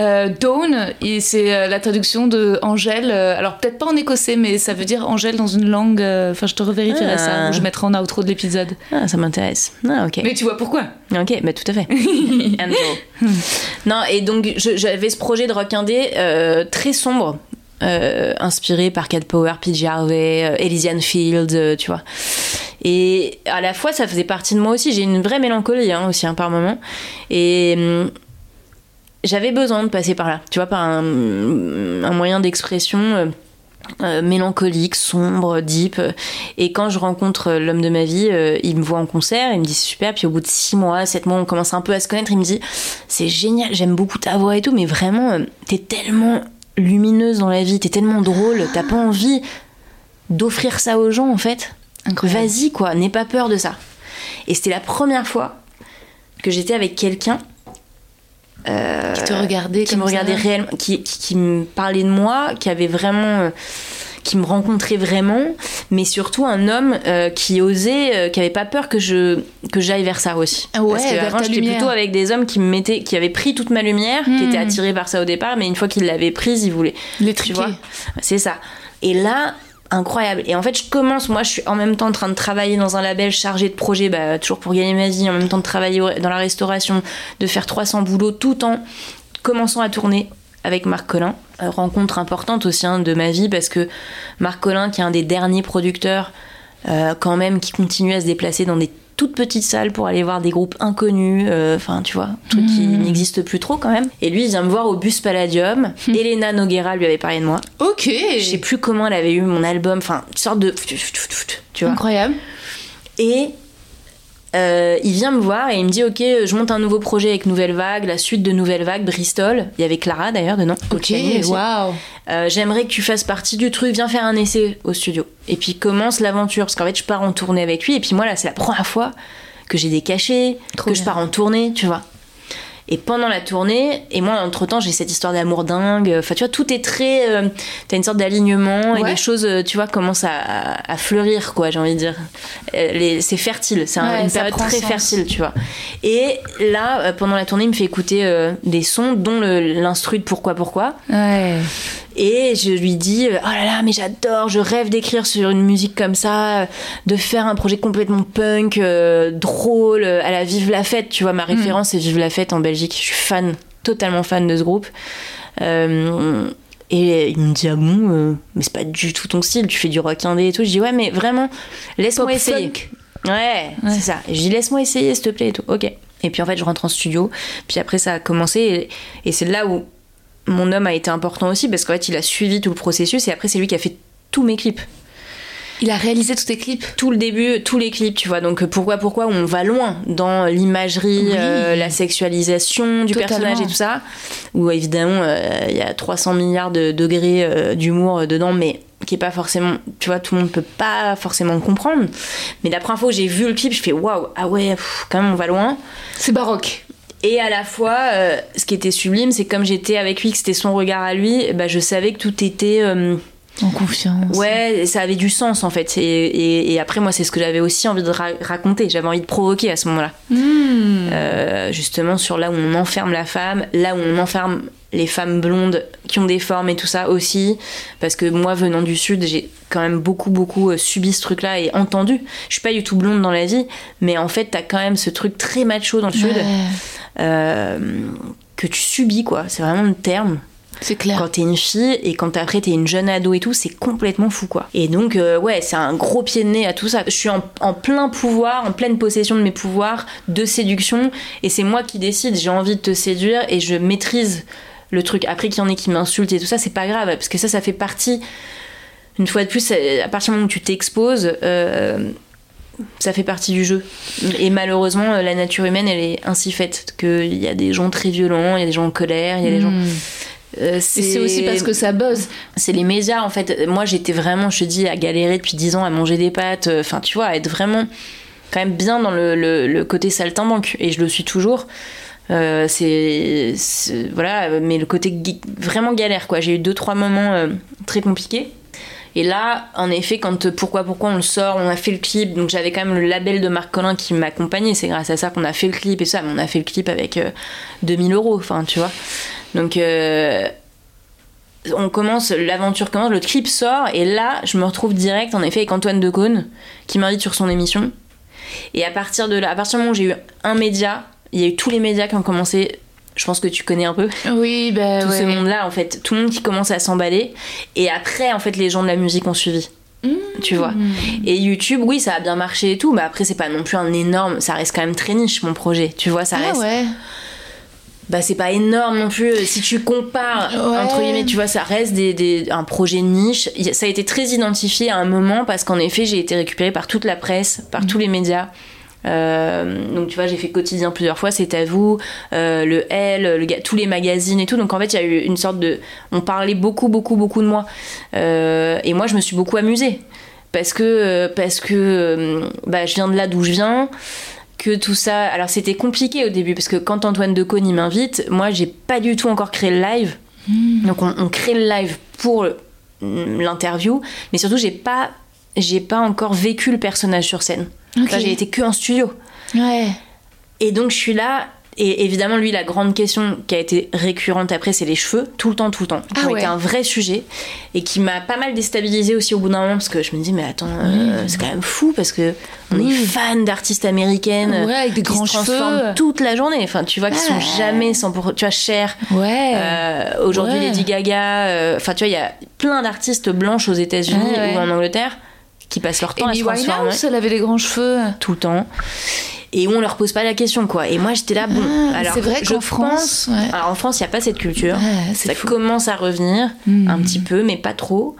[0.00, 3.10] euh, Dawn, c'est euh, la traduction de Angèle.
[3.12, 6.00] euh, alors peut-être pas en écossais, mais ça veut dire Angèle dans une langue.
[6.00, 7.18] euh, Enfin, je te revérifierai Ah.
[7.18, 7.48] ça.
[7.50, 8.68] ou Je mettrai en outro de l'épisode.
[8.92, 9.72] Ah, ça m'intéresse.
[9.88, 10.20] Ah, ok.
[10.24, 10.84] Mais tu vois pourquoi?
[11.12, 11.86] Ok, bah tout à fait.
[11.90, 12.74] Angel.
[13.86, 17.38] non, et donc j'avais ce projet de rock indé euh, très sombre,
[17.82, 22.02] euh, inspiré par Cat Power, PJ Harvey, euh, Elysian Fields, euh, tu vois.
[22.82, 24.92] Et à la fois, ça faisait partie de moi aussi.
[24.92, 26.78] J'ai une vraie mélancolie hein, aussi hein, par moment.
[27.30, 28.10] Et hum,
[29.22, 33.32] j'avais besoin de passer par là, tu vois, par un moyen d'expression.
[34.02, 36.00] Euh, euh, mélancolique, sombre, deep.
[36.58, 39.60] Et quand je rencontre l'homme de ma vie, euh, il me voit en concert, il
[39.60, 40.14] me dit c'est super.
[40.14, 42.30] Puis au bout de six mois, sept mois, on commence un peu à se connaître.
[42.32, 42.60] Il me dit
[43.08, 46.42] c'est génial, j'aime beaucoup ta voix et tout, mais vraiment, euh, t'es tellement
[46.76, 49.42] lumineuse dans la vie, t'es tellement drôle, t'as pas envie
[50.30, 51.74] d'offrir ça aux gens en fait.
[52.22, 53.76] Vas-y quoi, n'aie pas peur de ça.
[54.46, 55.56] Et c'était la première fois
[56.42, 57.38] que j'étais avec quelqu'un
[58.64, 62.68] qui te regardait qui me regardait réellement, qui, qui, qui me parlait de moi, qui
[62.70, 63.40] avait vraiment.
[63.40, 63.50] euh,
[64.22, 65.42] qui me rencontrait vraiment,
[65.90, 69.80] mais surtout un homme euh, qui osait, euh, qui avait pas peur que je que
[69.80, 70.70] j'aille vers ça aussi.
[70.72, 73.18] Ah ouais, Parce que avant ta j'étais plutôt avec des hommes qui me mettaient, qui
[73.18, 74.48] avaient pris toute ma lumière, qui Hmm.
[74.48, 76.94] étaient attirés par ça au départ, mais une fois qu'ils l'avaient prise, ils voulaient.
[77.20, 77.60] Les triquer.
[78.22, 78.54] c'est ça.
[79.02, 79.52] Et là,
[79.94, 80.42] incroyable.
[80.46, 82.76] Et en fait, je commence, moi, je suis en même temps en train de travailler
[82.76, 85.58] dans un label chargé de projets, bah, toujours pour gagner ma vie, en même temps
[85.58, 87.02] de travailler dans la restauration,
[87.40, 88.80] de faire 300 boulots, tout en
[89.42, 90.30] commençant à tourner
[90.64, 91.34] avec Marc Collin.
[91.62, 93.88] Euh, rencontre importante aussi hein, de ma vie parce que
[94.40, 96.32] Marc Collin, qui est un des derniers producteurs,
[96.88, 100.22] euh, quand même, qui continue à se déplacer dans des toutes petites salles pour aller
[100.22, 103.90] voir des groupes inconnus, euh, enfin tu vois, un truc qui n'existe plus trop quand
[103.90, 104.08] même.
[104.20, 105.92] Et lui, il vient me voir au bus Palladium.
[106.08, 107.60] Elena Noguera lui avait parlé de moi.
[107.78, 108.10] Ok.
[108.38, 110.74] Je sais plus comment elle avait eu mon album, enfin, une sorte de.
[111.72, 111.92] Tu vois.
[111.92, 112.34] Incroyable.
[113.18, 113.50] Et
[114.54, 117.30] euh, il vient me voir et il me dit Ok, je monte un nouveau projet
[117.30, 119.66] avec Nouvelle Vague, la suite de Nouvelle Vague, Bristol.
[119.78, 120.76] Il y avait Clara d'ailleurs dedans.
[120.92, 121.12] Ok.
[121.46, 121.94] Waouh.
[122.30, 125.26] Euh, J'aimerais que tu fasses partie du truc, viens faire un essai au studio.
[125.48, 127.96] Et puis commence l'aventure, parce qu'en fait, je pars en tournée avec lui.
[127.96, 129.10] Et puis moi, là, c'est la première fois
[129.68, 132.02] que j'ai des cachets, Trop que je pars en tournée, tu vois.
[132.86, 136.14] Et pendant la tournée, et moi, entre-temps, j'ai cette histoire d'amour dingue.
[136.18, 137.28] Enfin, tu vois, tout est très...
[137.30, 137.48] euh,
[137.88, 141.54] T'as une sorte d'alignement et les choses, euh, tu vois, commencent à, à- à fleurir,
[141.54, 142.14] quoi, j'ai envie de dire.
[142.74, 144.84] Euh, C'est fertile, c'est Ouais, une période très sens.
[144.88, 145.54] fertile, tu vois.
[146.02, 150.18] Et là, euh, pendant la tournée, il me fait écouter euh, des sons, dont l'instru
[150.18, 150.92] de Pourquoi Pourquoi.
[151.08, 151.54] Ouais.
[152.16, 155.62] Et je lui dis euh, Oh là là, mais j'adore, je rêve d'écrire sur une
[155.62, 156.66] musique comme ça, euh,
[157.06, 161.08] de faire un projet complètement punk, euh, drôle, à la Vive la Fête.
[161.08, 162.92] Tu vois, ma référence, c'est Vive la Fête en Belgique.
[162.92, 164.86] Je suis fan, totalement fan de ce groupe.
[165.60, 166.50] Euh,
[166.90, 169.78] et il me dit Ah bon, euh, mais c'est pas du tout ton style, tu
[169.78, 170.64] fais du rock indé et tout.
[170.64, 171.48] Je dis Ouais, mais vraiment,
[171.98, 172.66] laisse-moi essayer.
[172.68, 173.30] funk.
[173.30, 174.16] Ouais, c'est ça.
[174.28, 175.64] Et je dis laisse-moi essayer, s'il te plaît et tout.
[175.66, 175.84] Ok.
[176.22, 177.30] Et puis en fait, je rentre en studio.
[177.68, 178.60] Puis après, ça a commencé.
[179.24, 179.84] Et, et c'est là où
[180.46, 183.28] mon homme a été important aussi parce qu'en fait, il a suivi tout le processus.
[183.28, 183.96] Et après, c'est lui qui a fait
[184.30, 184.80] tous mes clips.
[185.80, 186.84] Il a réalisé tous tes clips?
[186.96, 188.40] Tout le début, tous les clips, tu vois.
[188.40, 191.34] Donc euh, pourquoi, pourquoi on va loin dans l'imagerie, Oui.
[191.36, 193.28] euh, la sexualisation du Totalement.
[193.28, 194.00] personnage et tout ça?
[194.54, 199.16] Où évidemment, euh, il y a 300 milliards de degrés euh, d'humour dedans, mais qui
[199.16, 202.04] est pas forcément, tu vois, tout le monde peut pas forcément comprendre.
[202.62, 205.06] Mais la première fois que j'ai vu le clip, je fais waouh, ah ouais, pff,
[205.10, 205.76] quand même on va loin.
[206.16, 206.83] C'est baroque.
[207.24, 210.30] Et à la fois, euh, ce qui était sublime, c'est que comme j'étais avec lui,
[210.30, 212.80] que c'était son regard à lui, bah, je savais que tout était.
[212.82, 213.16] euh,
[213.62, 214.36] En confiance.
[214.36, 215.96] ouais, ça avait du sens en fait.
[215.96, 218.88] Et, et- et après, moi, c'est ce que j'avais aussi envie de ra- raconter.
[218.90, 220.12] J'avais envie de provoquer à ce moment-là.
[220.30, 221.08] Hmm.
[221.12, 225.40] Euh, justement, sur là où on enferme la femme, là où on enferme les femmes
[225.40, 227.56] blondes qui ont des formes et tout ça aussi.
[228.00, 231.70] Parce que moi, venant du Sud, j'ai quand même beaucoup, beaucoup subi ce truc-là et
[231.74, 232.20] entendu.
[232.48, 233.66] Je suis pas du tout blonde dans la vie,
[234.00, 236.26] mais en fait, t'as quand même ce truc très macho dans le Sud.
[236.26, 236.42] Ouais.
[236.44, 236.66] euh,
[237.16, 240.38] que tu subis quoi, c'est vraiment le terme.
[240.80, 241.18] C'est clair.
[241.18, 244.30] Quand t'es une fille et quand après t'es une jeune ado et tout, c'est complètement
[244.30, 244.68] fou quoi.
[244.74, 247.04] Et donc euh, ouais, c'est un gros pied de nez à tout ça.
[247.06, 251.10] Je suis en, en plein pouvoir, en pleine possession de mes pouvoirs de séduction
[251.42, 254.44] et c'est moi qui décide, j'ai envie de te séduire et je maîtrise
[254.90, 255.24] le truc.
[255.26, 257.38] Après qu'il y en ait qui m'insultent et tout ça, c'est pas grave parce que
[257.38, 258.20] ça, ça fait partie.
[259.18, 262.10] Une fois de plus, à partir du moment où tu t'exposes, euh,
[262.98, 263.84] ça fait partie du jeu.
[264.38, 267.90] Et malheureusement, euh, la nature humaine, elle est ainsi faite qu'il y a des gens
[267.90, 269.70] très violents, il y a des gens en colère, il y a des gens.
[269.70, 269.84] Hmm.
[270.60, 272.28] Euh, c'est aussi parce que ça buzz.
[272.56, 273.66] c'est les médias en fait.
[273.66, 276.68] Moi j'étais vraiment, je te dis, à galérer depuis 10 ans à manger des pâtes,
[276.68, 277.86] euh, enfin tu vois, à être vraiment
[278.52, 281.66] quand même bien dans le, le, le côté saltimbanque et je le suis toujours.
[282.30, 283.54] Euh, c'est
[284.12, 285.14] voilà, mais le côté
[285.58, 286.40] vraiment galère quoi.
[286.40, 287.48] J'ai eu deux trois moments euh,
[287.86, 288.50] très compliqués.
[289.16, 291.98] Et là, en effet, quand euh, pourquoi pourquoi on le sort, on a fait le
[291.98, 294.74] clip, donc j'avais quand même le label de Marc Collin qui m'accompagnait.
[294.74, 296.22] C'est grâce à ça qu'on a fait le clip et ça.
[296.22, 297.30] Mais on a fait le clip avec euh,
[297.82, 298.90] 2000 euros, enfin tu vois.
[299.54, 300.48] Donc euh,
[301.76, 305.60] on commence, l'aventure commence, le clip sort, et là, je me retrouve direct, en effet,
[305.60, 306.48] avec Antoine Decaune,
[306.86, 307.92] qui m'invite sur son émission.
[308.74, 311.40] Et à partir de là, à partir du moment où j'ai eu un média, il
[311.40, 312.80] y a eu tous les médias qui ont commencé,
[313.16, 315.18] je pense que tu connais un peu, Oui, bah tout ouais.
[315.20, 317.32] ce monde-là, en fait, tout le monde qui commence à s'emballer.
[317.76, 319.68] Et après, en fait, les gens de la musique ont suivi.
[320.42, 320.74] Tu vois.
[321.24, 323.76] Et YouTube, oui, ça a bien marché et tout, mais après, c'est pas non plus
[323.78, 324.40] un énorme.
[324.40, 325.94] Ça reste quand même très niche, mon projet.
[325.96, 326.60] Tu vois, ça Ah reste.
[326.60, 326.84] ouais.
[328.10, 330.76] bah c'est pas énorme non plus si tu compares Ouais.
[330.76, 334.26] entre guillemets tu vois ça reste des, des- un projet niche ça a été très
[334.26, 337.86] identifié à un moment parce qu'en effet j'ai été récupérée par toute la presse par
[337.86, 338.48] tous les médias
[339.04, 341.98] donc tu vois j'ai fait quotidien plusieurs fois c'est à vous
[342.32, 344.56] euh, le L le, tous les magazines et tout.
[344.56, 345.80] Donc en fait il y a eu une sorte de
[346.12, 347.66] on parlait beaucoup beaucoup beaucoup de moi.
[348.14, 350.00] Euh, et moi je me suis beaucoup amusée.
[350.52, 353.88] Parce que euh, parce que euh, bah, je viens de là d'où je viens
[354.56, 358.24] que tout ça alors c'était compliqué au début parce que quand Antoine Decaune il m'invite
[358.30, 360.16] moi j'ai pas du tout encore créé le live.
[360.86, 362.56] Donc on, on crée le live pour le-
[363.02, 364.00] l'interview
[364.32, 365.10] mais surtout j'ai pas
[365.56, 367.66] j'ai pas encore vécu le personnage sur scène
[368.02, 369.12] Enfin, j'ai été que en studio
[369.54, 369.86] Ouais.
[370.60, 374.52] et donc je suis là et évidemment lui la grande question qui a été récurrente
[374.52, 376.38] après c'est les cheveux tout le temps tout le temps qui Ah ont ouais.
[376.40, 377.24] été un vrai sujet
[377.74, 380.22] et qui m'a pas mal déstabilisée aussi au bout d'un moment parce que je me
[380.22, 382.32] dis mais attends euh, c'est quand même fou parce que
[382.72, 385.94] on est fan d'artistes américaines Ouais, avec des qui grands se transforment cheveux.
[385.96, 387.40] toute la journée enfin tu vois qui sont Ouais.
[387.58, 389.52] jamais 100% tu vois Cher Ouais.
[389.56, 390.66] euh, aujourd'hui Ouais.
[390.66, 394.54] Lady Gaga euh, enfin tu vois il y a plein d'artistes blanches aux États-Unis ouais.
[394.54, 395.16] ou en Angleterre
[395.68, 398.00] qui passent leur temps à se transformer Winehouse, elle avait des grands cheveux.
[398.20, 398.66] tout le temps
[399.54, 401.62] et où on leur pose pas la question quoi et moi j'étais là bon
[401.94, 403.48] Ah, alors c'est vrai qu'en pense- France, ouais.
[403.52, 405.46] alors en France il y a pas cette culture Ouais, c'est ça fou.
[405.46, 406.88] commence à revenir Hmm.
[406.88, 408.16] un petit peu mais pas trop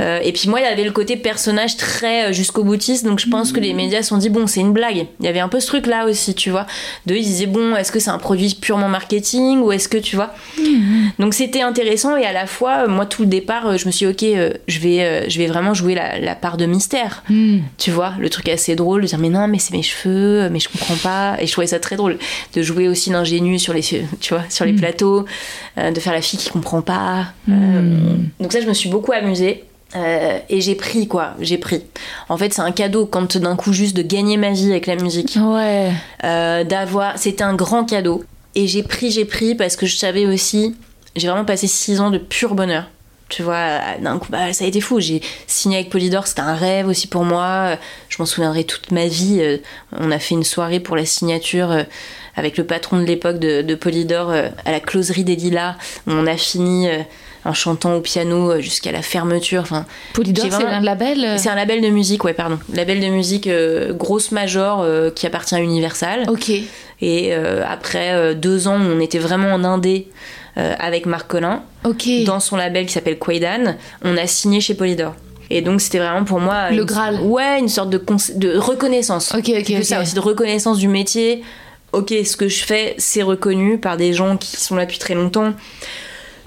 [0.00, 3.18] Euh, et puis moi il y avait le côté personnage très euh, jusqu'au boutiste donc
[3.20, 3.64] je pense que Hmm.
[3.64, 5.66] les médias se sont dit bon c'est une blague il y avait un peu ce
[5.66, 6.66] truc là aussi tu vois
[7.06, 10.16] de ils disaient bon est-ce que c'est un produit purement marketing ou est-ce que tu
[10.16, 11.08] vois Hmm.
[11.18, 14.06] donc c'était intéressant et à la fois euh, moi tout le départ je me suis
[14.06, 17.22] dit, ok euh, je vais euh, je vais vraiment jouer la, la part de mystère
[17.28, 17.58] Hmm.
[17.78, 20.58] tu vois, le truc assez drôle de dire mais non mais c'est mes cheveux, mais
[20.62, 21.36] je comprends pas.
[21.40, 22.18] Et je trouvais ça très drôle
[22.54, 25.24] de jouer aussi l'ingénu sur les, tu vois, sur les plateaux,
[25.78, 27.26] euh, de faire la fille qui comprend pas.
[27.48, 29.64] Euh, donc ça je me suis beaucoup amusée.
[29.94, 31.82] Euh, et j'ai pris quoi, j'ai pris.
[32.30, 34.96] En fait, c'est un cadeau quand d'un coup juste de gagner ma vie avec la
[34.96, 35.92] musique, Ouais.
[36.22, 38.24] d'avoir, c'était un grand cadeau.
[38.54, 40.74] Et j'ai pris, j'ai pris parce que je savais aussi,
[41.14, 42.88] j'ai vraiment passé six ans de pur bonheur.
[43.32, 45.00] Tu vois, d'un coup, bah, ça a été fou.
[45.00, 47.78] J'ai signé avec Polydor, c'était un rêve aussi pour moi.
[48.10, 49.38] Je m'en souviendrai toute ma vie.
[49.40, 49.56] Euh,
[49.98, 51.82] On a fait une soirée pour la signature euh,
[52.36, 55.76] avec le patron de l'époque de, de Polydor euh, à la closerie des Lilas.
[56.06, 56.90] On a fini
[57.44, 59.62] en chantant au piano jusqu'à la fermeture.
[59.62, 61.38] Enfin, Polydor, c'est un label.
[61.38, 62.58] c'est un label de musique, ouais, pardon.
[62.72, 66.24] Label de musique euh, grosse major euh, qui appartient à Universal.
[66.28, 66.50] Ok.
[67.00, 70.08] Et euh, après deux ans, on était vraiment en indé
[70.58, 71.62] euh, avec Marc Collin,
[72.26, 73.76] dans son label qui s'appelle Quaidan.
[74.02, 75.14] On a signé chez Polydor.
[75.50, 77.20] Et donc c'était vraiment pour moi Le une- Graal.
[77.22, 79.34] Ouais, une sorte de, reconnaissance.
[79.34, 79.84] Ok, ok, C'est ok.
[79.84, 81.42] ça aussi de reconnaissance du métier.
[81.92, 85.14] Ok, ce que je fais, c'est reconnu par des gens qui sont là depuis très
[85.14, 85.52] longtemps.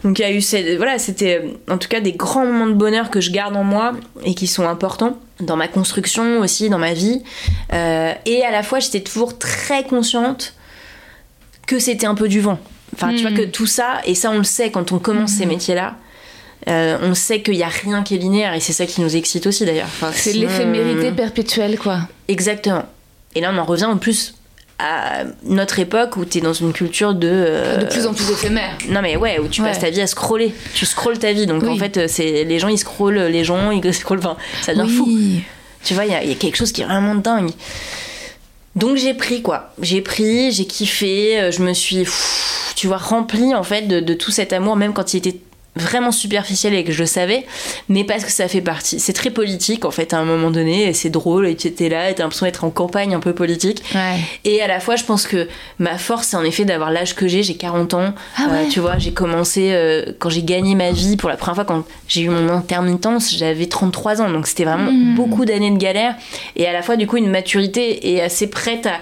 [0.03, 2.67] Donc il y a eu cette, voilà, c'était euh, en tout cas des grands moments
[2.67, 6.69] de bonheur que je garde en moi et qui sont importants dans ma construction aussi,
[6.69, 7.21] dans ma vie.
[7.73, 10.53] Euh, et à la fois, j'étais toujours très consciente
[11.67, 12.59] que c'était un peu du vent.
[12.95, 13.35] Enfin, tu vois Mm.
[13.37, 15.95] que tout ça, et ça on le sait quand on commence ces métiers-là,
[16.67, 19.15] euh, on sait qu'il n'y a rien qui est linéaire et c'est ça qui nous
[19.15, 19.87] excite aussi d'ailleurs.
[19.87, 21.99] Enfin, C'est sinon- l'éphémérité perpétuelle, quoi.
[22.27, 22.85] Exactement.
[23.35, 24.35] Et là, on en revient en plus
[24.79, 27.29] à notre époque où tu es dans une culture de.
[27.31, 28.77] euh, De plus en plus éphémère.
[28.89, 29.67] Non, mais ouais, où tu Ouais.
[29.69, 30.53] passes ta vie à scroller.
[30.73, 31.45] Tu scrolles ta vie.
[31.45, 31.69] Donc Oui.
[31.69, 34.19] en fait, euh, c'est les gens ils scrollent, les gens ils scrollent.
[34.19, 35.05] Enfin, ça devient fou.
[35.07, 35.43] Oui.
[35.83, 37.51] Tu vois, il y, y a quelque chose qui est vraiment dingue.
[38.75, 39.71] Donc j'ai pris quoi.
[39.81, 42.05] J'ai pris, j'ai kiffé, euh, je me suis,
[42.75, 45.39] tu vois, remplie en fait de tout cet amour, même quand il était
[45.75, 47.45] vraiment superficiel et que je le savais,
[47.89, 48.99] mais parce que ça fait partie.
[48.99, 51.89] C'est très politique en fait à un moment donné, et c'est drôle, et tu étais
[51.89, 53.83] là, et t'as l'impression d'être en campagne un peu politique.
[53.93, 54.19] Ouais.
[54.45, 55.47] Et à la fois, je pense que
[55.79, 57.43] ma force, c'est en effet d'avoir l'âge que j'ai.
[57.43, 58.13] J'ai 40 ans.
[58.37, 58.65] Ah ouais.
[58.65, 61.65] Euh, tu vois, j'ai commencé euh, quand j'ai gagné ma vie pour la première fois,
[61.65, 64.29] quand j'ai eu mon intermittence, j'avais 33 ans.
[64.31, 65.15] Donc c'était vraiment Hmm.
[65.15, 66.15] beaucoup d'années de galère.
[66.55, 68.99] Et à la fois, du coup, une maturité et assez prête à,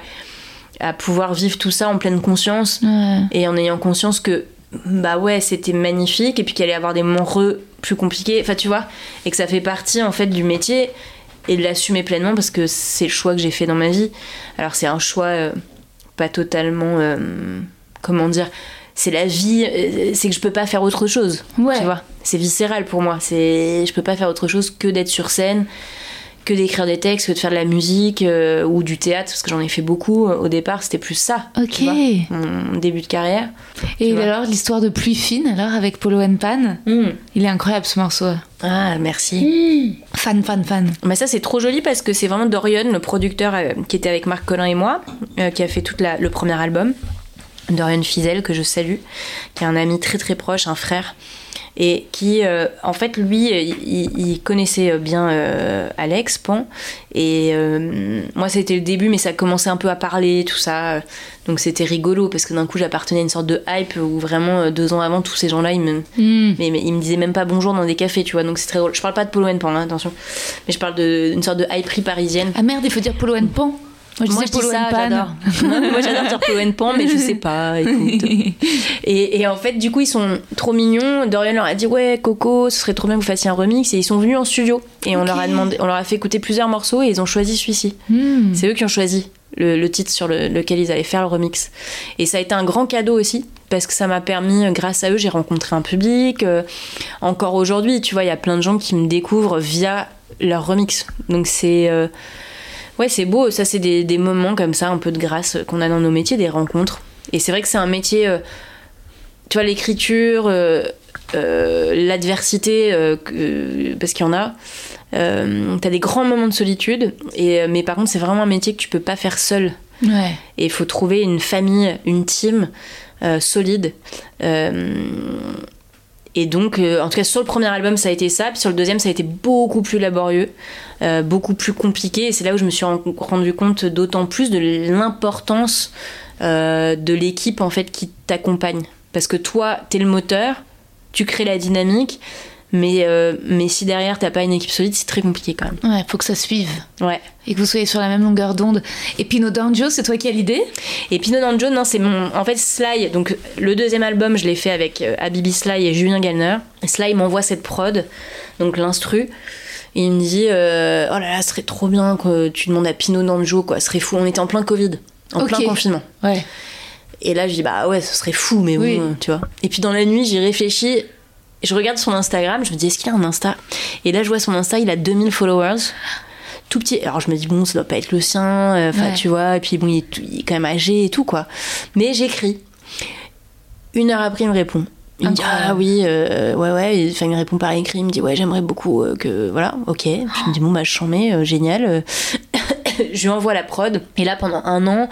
[0.80, 3.20] à pouvoir vivre tout ça en pleine conscience Ouais.
[3.32, 4.46] et en ayant conscience que
[4.86, 8.40] bah ouais c'était magnifique et puis qu'il allait y avoir des moments re plus compliqués
[8.42, 8.86] enfin tu vois
[9.26, 10.90] et que ça fait partie en fait du métier
[11.48, 14.12] et de l'assumer pleinement parce que c'est le choix que j'ai fait dans ma vie
[14.58, 15.52] alors c'est un choix euh,
[16.16, 17.18] pas totalement euh,
[18.02, 18.50] comment dire
[18.96, 21.78] c'est la vie euh, c'est que je peux pas faire autre chose Ouais.
[21.78, 25.10] tu vois c'est viscéral pour moi c'est je peux pas faire autre chose que d'être
[25.10, 25.66] sur scène
[26.46, 29.42] que d'écrire des textes que de faire de la musique euh, ou du théâtre parce
[29.42, 31.70] que j'en ai fait beaucoup au départ c'était plus ça Ok.
[31.70, 31.94] tu vois,
[32.38, 33.50] mon début de carrière
[34.00, 36.78] Et alors, l'histoire de Pluie Fine, alors, avec Polo and Pan
[37.36, 38.26] Il est incroyable ce morceau.
[38.62, 39.98] Ah, merci.
[40.16, 40.92] Fan, fan, fan.
[41.04, 44.10] Mais ça, c'est trop joli parce que c'est vraiment Dorian, le producteur euh, qui était
[44.10, 45.02] avec Marc Collin et moi,
[45.40, 46.94] euh, qui a fait tout le premier album.
[47.70, 48.96] Dorian Fizel, que je salue,
[49.56, 51.16] qui est un ami très très proche, un frère.
[51.76, 56.68] Et qui, euh, en fait, lui, il, il connaissait bien euh, Alex Pan,
[57.16, 61.02] et euh, moi, c'était le début, mais ça commençait un peu à parler, tout ça,
[61.48, 64.62] donc c'était rigolo parce que d'un coup, j'appartenais à une sorte de hype où vraiment
[64.62, 66.54] euh, deux ans avant, tous ces gens-là, ils me, Hmm.
[66.60, 68.68] mais, mais ils me disaient même pas bonjour dans des cafés, tu vois, donc c'est
[68.68, 68.94] très drôle.
[68.94, 70.12] Je parle pas de Polo Pan, hein, attention,
[70.68, 72.52] mais je parle d'une sorte de hyperie parisienne.
[72.56, 73.74] Ah merde, il faut dire Polo Pan.
[74.20, 75.28] Moi, je Moi, disais je dis ça, j'adore.
[75.92, 78.24] Moi, j'adore dire Polo and Pan, mais je sais pas, écoute.
[79.06, 81.26] Et, et en fait, du coup, ils sont trop mignons.
[81.26, 83.94] Dorian leur a dit Ouais, Coco, ce serait trop bien que vous fassiez un remix.
[83.94, 84.82] Et ils sont venus en studio.
[85.06, 87.26] Et on, leur a demandé, on leur a fait écouter plusieurs morceaux et ils ont
[87.26, 87.96] choisi celui-ci.
[88.10, 88.54] Hmm.
[88.54, 91.28] C'est eux qui ont choisi le, le titre sur le- lequel ils allaient faire le
[91.28, 91.72] remix.
[92.20, 93.46] Et ça a été un grand cadeau aussi.
[93.70, 96.44] Parce que ça m'a permis, grâce à eux, j'ai rencontré un public.
[96.44, 96.62] Euh,
[97.22, 100.08] encore aujourd'hui, tu vois, il y a plein de gens qui me découvrent via
[100.40, 101.08] leur remix.
[101.30, 101.90] Donc c'est.
[101.90, 102.08] euh,
[103.00, 103.50] Ouais, c'est beau.
[103.52, 106.12] Ça, c'est des, des moments comme ça, un peu de grâce qu'on a dans nos
[106.12, 107.02] métiers, des rencontres.
[107.32, 108.28] Et c'est vrai que c'est un métier.
[108.28, 108.38] euh,
[109.50, 110.84] tu vois, l'écriture, euh,
[111.36, 113.16] euh, l'adversité, euh,
[114.00, 114.54] parce qu'il y en a.
[115.14, 117.14] Euh, T'as des grands moments de solitude.
[117.36, 119.72] Et, euh, mais par contre, c'est vraiment un métier que tu peux pas faire seul.
[120.04, 120.32] Ouais.
[120.58, 122.70] Et il faut trouver une famille, une team
[123.24, 123.94] euh, solide.
[126.36, 128.46] Et donc, euh, en tout cas, sur le premier album, ça a été ça.
[128.46, 130.50] Puis sur le deuxième, ça a été beaucoup plus laborieux,
[131.02, 132.28] euh, beaucoup plus compliqué.
[132.28, 134.58] Et c'est là où je me suis ren- rendu compte d'autant plus de
[134.92, 135.92] l'importance
[136.42, 138.82] euh, de l'équipe en fait qui t'accompagne.
[139.12, 140.64] Parce que toi, t'es le moteur,
[141.12, 142.20] tu crées la dynamique.
[142.76, 145.78] Mais, euh, mais si derrière t'as pas une équipe solide, c'est très compliqué quand même.
[145.96, 146.70] Ouais, faut que ça suive.
[147.02, 147.22] Ouais.
[147.46, 148.82] Et que vous soyez sur la même longueur d'onde.
[149.20, 150.64] Et Pino Danjo, c'est toi qui as l'idée?
[151.12, 152.34] Et Pinot Danjo, non, c'est mon.
[152.36, 155.94] En fait, Sly, donc le deuxième album, je l'ai fait avec euh, Habibi Sly et
[155.94, 156.58] Julien Gallner.
[156.84, 158.06] Sly m'envoie cette prod,
[158.60, 159.30] donc l'instru.
[159.96, 162.88] Et il me dit euh, Oh là là, ce serait trop bien que tu demandes
[162.88, 164.18] à Pinot Danjo, quoi, ce serait fou.
[164.20, 164.92] On était en plein Covid,
[165.34, 166.02] en plein confinement.
[166.24, 166.44] Ouais.
[167.22, 168.98] Et là, je dis Bah ouais, ce serait fou, mais Oui.
[168.98, 169.42] bon, tu vois.
[169.62, 171.04] Et puis dans la nuit, j'y réfléchis.
[171.64, 173.56] Je regarde son Instagram, je me dis Est-ce qu'il a un Insta?
[174.06, 175.92] Et là, je vois son Insta, il a 2000 followers.
[176.70, 177.02] Tout petit.
[177.02, 179.14] Alors je me dis Bon, ça doit pas être le sien, euh, enfin, Ouais.
[179.14, 179.58] tu vois.
[179.58, 181.48] Et puis bon, il est, il est quand même âgé et tout, quoi.
[181.96, 182.60] Mais j'écris.
[183.94, 184.86] Une heure après, il me répond.
[185.20, 188.06] Il me dit ah oui euh, ouais ouais enfin il me répond par écrit il
[188.06, 190.10] me dit ouais j'aimerais beaucoup euh, que voilà ok je
[190.50, 192.04] me dis bon bah je euh, génial
[193.14, 195.08] je lui envoie la prod et là pendant un an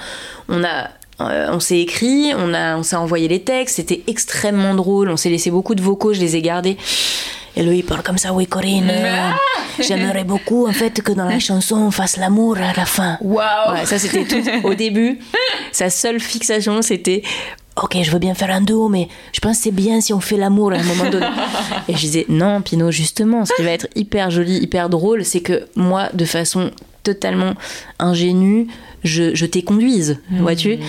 [0.49, 0.89] on a
[1.30, 5.17] euh, on s'est écrit on a on s'est envoyé les textes c'était extrêmement drôle on
[5.17, 6.78] s'est laissé beaucoup de vocaux je les ai gardés
[7.55, 9.30] et lui il parle comme ça oui Corinne euh,
[9.80, 13.74] j'aimerais beaucoup en fait que dans la chanson on fasse l'amour à la fin Waouh
[13.74, 15.19] Ouais, ça c'était tout au début.
[15.72, 17.24] Sa seule fixation c'était
[17.82, 20.19] Ok, je veux bien faire un duo, mais je pense que c'est bien si on
[20.19, 21.26] fait l'amour à un moment donné.
[21.88, 25.39] Et je disais Non, Pino, justement, ce qui va être hyper joli, hyper drôle, c'est
[25.39, 26.72] que moi, de façon
[27.03, 27.53] totalement
[27.97, 28.67] ingénue,
[29.04, 30.80] je, je t'éconduise, vois-tu?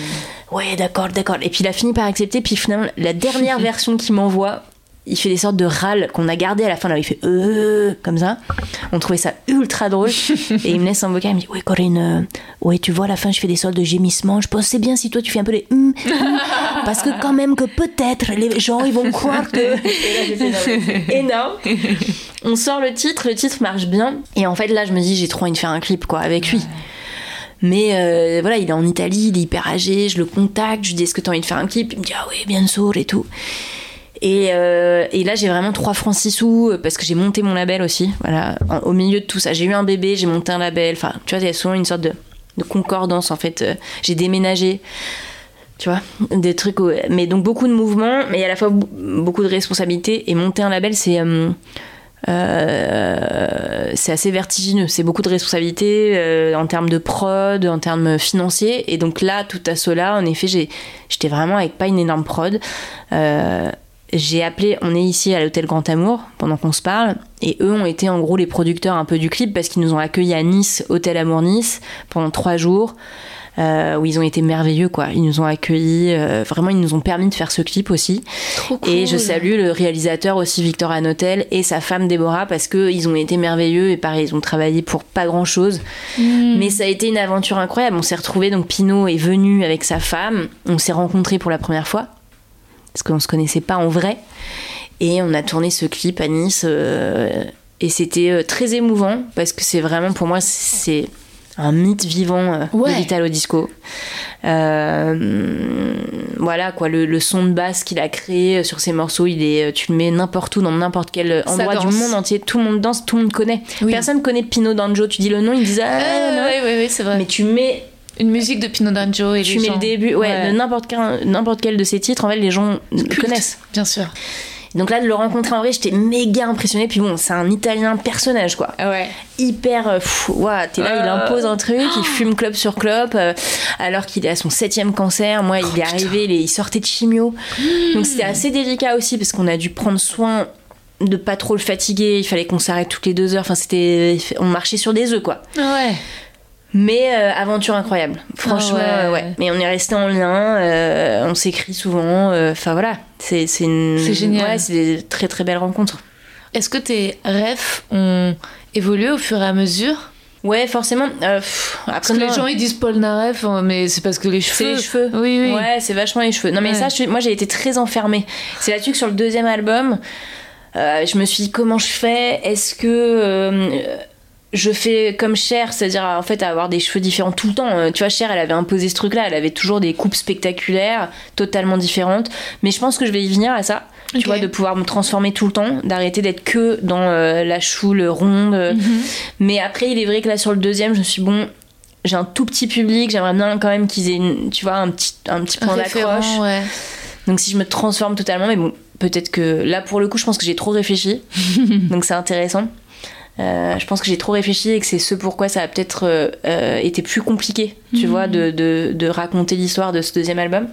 [0.51, 1.37] Ouais, d'accord, d'accord.
[1.41, 4.63] Et puis il a fini par accepter, puis finalement, la dernière version qu'il m'envoie,
[5.05, 7.19] il fait des sortes de râles qu'on a gardé à la fin, là, il fait
[7.25, 8.37] euh, comme ça.
[8.91, 10.09] On trouvait ça ultra drôle.
[10.63, 12.21] Et il me laisse un vocal, il me dit Oui, Corinne, euh,
[12.61, 14.39] ouais, tu vois, à la fin, je fais des sortes de gémissements.
[14.39, 16.39] Je c'est bien si toi, tu fais un peu des hum, hum,
[16.85, 19.59] parce que quand même que peut-être les gens, ils vont croire que.
[19.59, 21.53] Et là, fait, énorme.
[22.45, 24.15] On sort le titre, le titre marche bien.
[24.35, 26.19] Et en fait, là, je me dis J'ai trop envie de faire un clip, quoi,
[26.19, 26.61] avec lui.
[27.61, 30.89] Mais euh, voilà, il est en Italie, il est hyper âgé, je le contacte, je
[30.89, 31.93] lui dis est-ce que tu as envie de faire un clip?
[31.93, 33.25] Il me dit ah oui, bien sûr et tout.
[34.21, 37.41] Et, euh, et là, j'ai vraiment 3 francs 6 sous euh, parce que j'ai monté
[37.41, 38.11] mon label aussi.
[38.21, 40.95] Voilà, au milieu de tout ça, j'ai eu un bébé, j'ai monté un label.
[40.95, 42.13] Enfin, tu vois, il y a souvent une sorte de,
[42.69, 43.65] concordance en fait.
[44.01, 44.79] J'ai déménagé,
[45.77, 45.99] tu vois,
[46.31, 46.79] des trucs.
[47.09, 50.29] Mais donc beaucoup de mouvements, mais à la fois beaucoup de responsabilités.
[50.31, 51.19] Et monter un label, c'est.
[52.29, 58.17] Euh, c'est assez vertigineux, c'est beaucoup de responsabilités euh, en termes de prod, en termes
[58.17, 58.93] financiers.
[58.93, 62.59] Et donc là, tout à cela, en effet, j'étais vraiment avec pas une énorme prod.
[63.11, 63.69] Euh,
[64.13, 67.73] j'ai appelé, on est ici à l'hôtel Grand Amour pendant qu'on se parle, et eux
[67.73, 70.35] ont été en gros les producteurs un peu du clip parce qu'ils nous ont accueillis
[70.35, 72.95] à Nice, hôtel Amour Nice, pendant trois jours.
[73.59, 75.09] Euh, où ils ont été merveilleux quoi.
[75.13, 78.23] Ils nous ont accueillis, euh, vraiment ils nous ont permis de faire ce clip aussi.
[78.55, 78.91] Trop cool.
[78.91, 83.07] Et je salue le réalisateur aussi Victor Anotel et sa femme Déborah parce que ils
[83.07, 85.81] ont été merveilleux et pareil ils ont travaillé pour pas grand chose.
[86.17, 86.55] Hmm.
[86.57, 87.95] Mais ça a été une aventure incroyable.
[87.95, 90.47] On s'est retrouvés donc Pinot est venu avec sa femme.
[90.67, 92.07] On s'est rencontrés pour la première fois
[92.91, 94.17] parce qu'on se connaissait pas en vrai
[94.99, 97.43] et on a tourné ce clip à Nice euh,
[97.81, 101.07] et c'était très émouvant parce que c'est vraiment pour moi c'est
[101.57, 103.05] un mythe vivant euh, Ouais.
[103.05, 103.69] de Disco.
[104.45, 105.93] Euh,
[106.37, 109.71] voilà quoi, le, le son de basse qu'il a créé sur ses morceaux, il est,
[109.73, 112.81] tu le mets n'importe où, dans n'importe quel endroit du monde entier, tout le monde
[112.81, 113.61] danse, tout le monde connaît.
[113.81, 113.91] Oui.
[113.91, 116.87] Personne connaît Pino Danjo, tu dis le nom, ils disent ah, Euh, oui, oui, oui,
[116.89, 117.17] c'est vrai.
[117.17, 117.83] mais tu mets,
[118.19, 120.99] Une musique de Pino Danjo et tu mets gens- le début, ouais, de n'importe quel,
[121.25, 123.59] n'importe quel de ces titres, en fait, les gens le Culte, connaissent.
[123.73, 124.05] Bien sûr.
[124.75, 126.87] Donc là, de le rencontrer en vrai, j'étais méga impressionnée.
[126.87, 128.69] Puis bon, c'est un Italien personnage, quoi.
[128.79, 129.07] Ouais.
[129.37, 129.99] Hyper.
[130.29, 131.13] ouah, t'es là, il Euh.
[131.25, 133.33] impose un truc, il fume clope sur clope, euh,
[133.79, 135.43] alors qu'il est à son septième cancer.
[135.43, 137.35] Moi, il est arrivé, il, est- il sortait de chimio.
[137.93, 140.47] Donc c'était assez délicat aussi, parce qu'on a dû prendre soin
[141.01, 142.19] de pas trop le fatiguer.
[142.19, 143.41] Il fallait qu'on s'arrête toutes les deux heures.
[143.41, 144.17] Enfin, c'était.
[144.39, 145.41] On marchait sur des œufs, quoi.
[145.57, 145.93] Ouais.
[146.75, 149.05] Mais euh, aventure incroyable, franchement, Ah ouais.
[149.05, 149.23] euh, ouais.
[149.37, 152.31] Mais on est resté en lien, euh, on s'écrit souvent.
[152.31, 153.99] euh, Enfin voilà, c'est c'est une.
[154.03, 154.43] C'est génial.
[154.51, 155.99] Ouais, c'est des très très belles rencontres.
[156.55, 158.35] Est-ce que tes rêves ont
[158.73, 160.09] évolué au fur et à mesure?
[160.43, 161.07] Ouais, forcément.
[161.07, 164.27] pff, après, Parce que les gens ils disent Paul Naref, hein, mais c'est parce que
[164.27, 164.75] les C'est cheveux.
[164.75, 165.09] les cheveux.
[165.13, 165.53] Oui, oui.
[165.53, 166.51] Ouais, c'est vachement les cheveux.
[166.51, 166.75] Non, mais Ouais.
[166.75, 168.25] ça, je- moi, j'ai été très enfermée.
[168.59, 169.99] C'est là-dessus que sur le deuxième album,
[170.75, 172.41] je me suis dit comment je fais?
[172.43, 173.69] Est-ce que
[174.53, 177.91] je fais comme Cher, c'est-à-dire en fait avoir des cheveux différents tout le temps Euh,
[177.91, 179.23] Tu vois, Cher, elle avait imposé ce truc-là.
[179.27, 182.29] Elle avait toujours des coupes spectaculaires, totalement différentes.
[182.61, 183.83] Mais je pense que je vais y venir à ça.
[184.13, 187.59] Tu vois, de pouvoir me transformer tout le temps, d'arrêter d'être que dans euh, la
[187.59, 188.53] choule ronde.
[188.75, 189.01] Mhm.
[189.39, 191.47] Mais après, il est vrai que là, sur le deuxième, je me suis bon,
[192.05, 194.91] j'ai un tout petit public, j'aimerais bien quand même qu'ils aient, une- tu vois, un
[194.91, 196.37] petit, un petit point d'accroche.
[196.41, 196.61] ouais.
[197.25, 200.25] Donc si je me transforme totalement, mais bon, peut-être que là, pour le coup, je
[200.25, 201.23] pense que j'ai trop réfléchi.
[201.89, 202.67] donc c'est intéressant.
[203.39, 206.03] Euh, je pense que j'ai trop réfléchi et que c'est ce pourquoi ça a peut-être
[206.03, 210.37] euh, euh, été plus compliqué, tu vois, de, de, de raconter l'histoire de ce deuxième
[210.39, 210.67] album.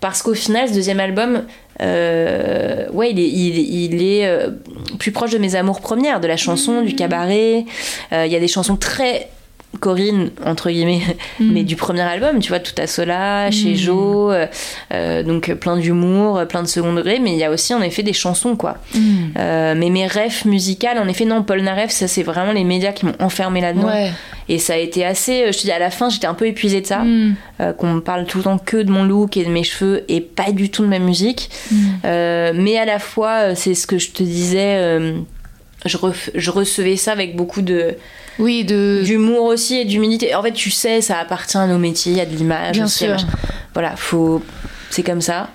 [0.00, 1.44] Parce qu'au final, ce deuxième album,
[1.80, 4.26] euh, ouais, il est, il, il est
[4.98, 7.66] plus proche de mes amours premières, de la chanson, du cabaret.
[8.12, 9.28] Euh, Il y a des chansons très
[9.80, 11.00] Corinne, entre guillemets,
[11.40, 14.46] mais du premier album, tu vois, tout à Sola, chez Jo, euh,
[14.92, 17.82] euh, donc euh, plein d'humour, plein de second degré, mais il y a aussi en
[17.82, 18.76] effet des chansons, quoi.
[19.38, 22.92] Euh, mais mes rêves musicales, en effet, non, Paul Naref, ça c'est vraiment les médias
[22.92, 23.88] qui m'ont enfermé là-dedans.
[23.88, 24.10] Ouais.
[24.48, 26.80] Et ça a été assez, je te dis, à la fin, j'étais un peu épuisée
[26.80, 27.34] de ça, Mm.
[27.60, 30.04] euh, qu'on me parle tout le temps que de mon look et de mes cheveux
[30.08, 31.48] et pas du tout de ma musique.
[32.04, 34.76] Mais à la fois, c'est ce que je te disais,
[35.84, 37.96] je, ref- je recevais ça avec beaucoup de
[38.38, 39.02] Oui, de.
[39.04, 40.34] d'humour aussi et d'humilité.
[40.34, 42.72] En fait, tu sais, ça appartient à nos métiers, il y a de l'image.
[42.76, 43.16] Bien aussi, sûr.
[43.74, 44.42] Voilà, faut,
[44.90, 45.48] c'est comme ça.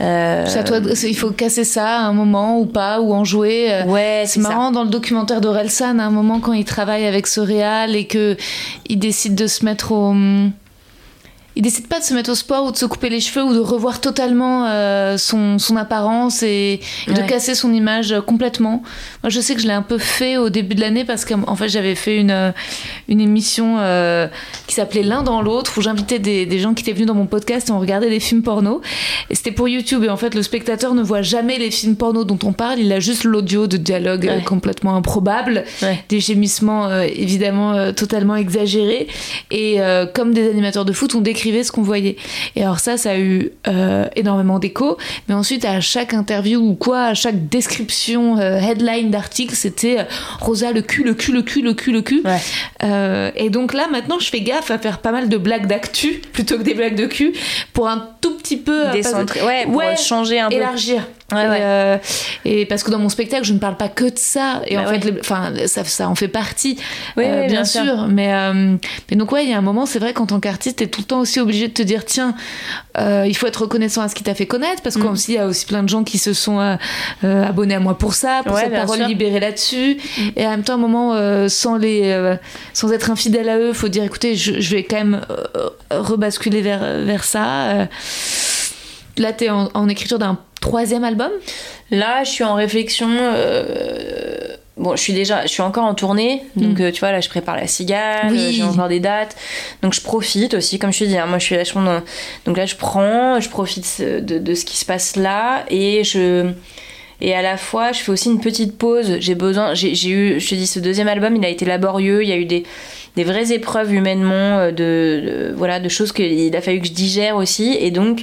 [0.00, 3.66] Euh, à toi Il faut casser ça à un moment ou pas, ou en jouer.
[3.70, 4.48] euh, Ouais, C'est ça.
[4.48, 8.06] marrant dans le documentaire d'Orelsan, à un moment quand il travaille avec ce réal et
[8.06, 8.36] que
[8.88, 10.14] il décide de se mettre au,
[11.54, 13.52] il décide pas de se mettre au sport ou de se couper les cheveux ou
[13.52, 18.82] de revoir totalement euh, son, son apparence et, et de casser son image euh, complètement.
[19.22, 21.54] Moi, je sais que je l'ai un peu fait au début de l'année parce qu'en
[21.56, 22.52] fait, j'avais fait une, euh,
[23.08, 24.28] une émission euh,
[24.66, 27.26] qui s'appelait L'un dans l'autre où j'invitais des, des gens qui étaient venus dans mon
[27.26, 28.80] podcast et on regardait des films porno.
[29.30, 30.04] Et c'était pour YouTube.
[30.04, 32.78] Et en fait, le spectateur ne voit jamais les films porno dont on parle.
[32.78, 34.42] Il a juste l'audio de dialogue Ouais.
[34.44, 36.02] complètement improbable, Ouais.
[36.08, 39.08] des gémissements euh, évidemment totalement exagérés.
[39.50, 39.78] Et
[40.14, 42.16] comme des animateurs de foot, on décrivait ce qu'on voyait.
[42.54, 44.96] Et alors ça, ça a eu euh, énormément d'écho.
[45.28, 50.04] Mais ensuite, à chaque interview ou quoi, à chaque description, euh, headline d'article, c'était euh,
[50.40, 52.22] Rosa le cul, le cul, le cul, le cul, le cul.
[52.24, 53.32] Ouais.
[53.36, 56.58] Et donc là, maintenant, je fais gaffe à faire pas mal de blagues d'actu plutôt
[56.58, 57.32] que des blagues de cul
[57.72, 59.40] pour un tout petit peu Décentré.
[59.40, 60.54] pas- Ouais, changer un peu.
[60.56, 61.02] élargir.
[61.32, 61.58] Ouais, et, ouais.
[61.60, 61.98] euh,
[62.44, 64.62] et parce que dans mon spectacle, je ne parle pas que de ça.
[64.66, 65.00] Et Bah en ouais.
[65.00, 66.78] fait, enfin, ça, ça en fait partie,
[67.16, 67.82] Oui, euh, oui, bien, bien sûr.
[67.84, 68.06] sûr.
[68.08, 68.76] Mais, euh,
[69.10, 71.00] mais donc ouais, il y a un moment, c'est vrai qu'en tant qu'artiste, t'es tout
[71.00, 72.34] le temps aussi obligé de te dire, tiens,
[72.98, 75.14] euh, il faut être reconnaissant à ce qui t'a fait connaître, parce Mm.
[75.14, 78.14] qu'il y a aussi plein de gens qui se sont euh, abonnés à moi pour
[78.14, 79.06] ça, pour Ouais, cette parole sûr.
[79.06, 79.08] Mm.
[79.08, 79.96] libérée là-dessus.
[80.36, 82.36] Et en même temps, à un moment, euh, sans les, euh,
[82.72, 86.60] sans être infidèle à eux, faut dire, écoutez, je, je vais quand même euh, rebasculer
[86.62, 87.88] vers vers ça.
[89.18, 91.30] Euh, Là, t'es en, en écriture d'un troisième album?
[91.90, 93.08] Là, je suis en réflexion.
[93.10, 94.38] euh,
[94.78, 97.28] Bon, je suis déjà, je suis encore en tournée, donc euh, tu vois là, je
[97.28, 98.32] prépare la cigale.
[98.32, 98.38] Oui.
[98.38, 99.36] euh, j'ai encore des dates,
[99.82, 102.00] donc je profite aussi, comme je te dis, hein, moi je suis vachement dans...
[102.46, 106.50] donc là je prends, je profite de, de ce qui se passe là et je
[107.20, 109.18] et à la fois je fais aussi une petite pause.
[109.20, 112.28] J'ai besoin, j'ai eu, je te dis, ce deuxième album, il a été laborieux, il
[112.30, 112.64] y a eu des
[113.14, 114.72] des vraies épreuves humainement, euh, de,
[115.50, 118.22] de- voilà, de choses qu'il a fallu que je digère aussi, et donc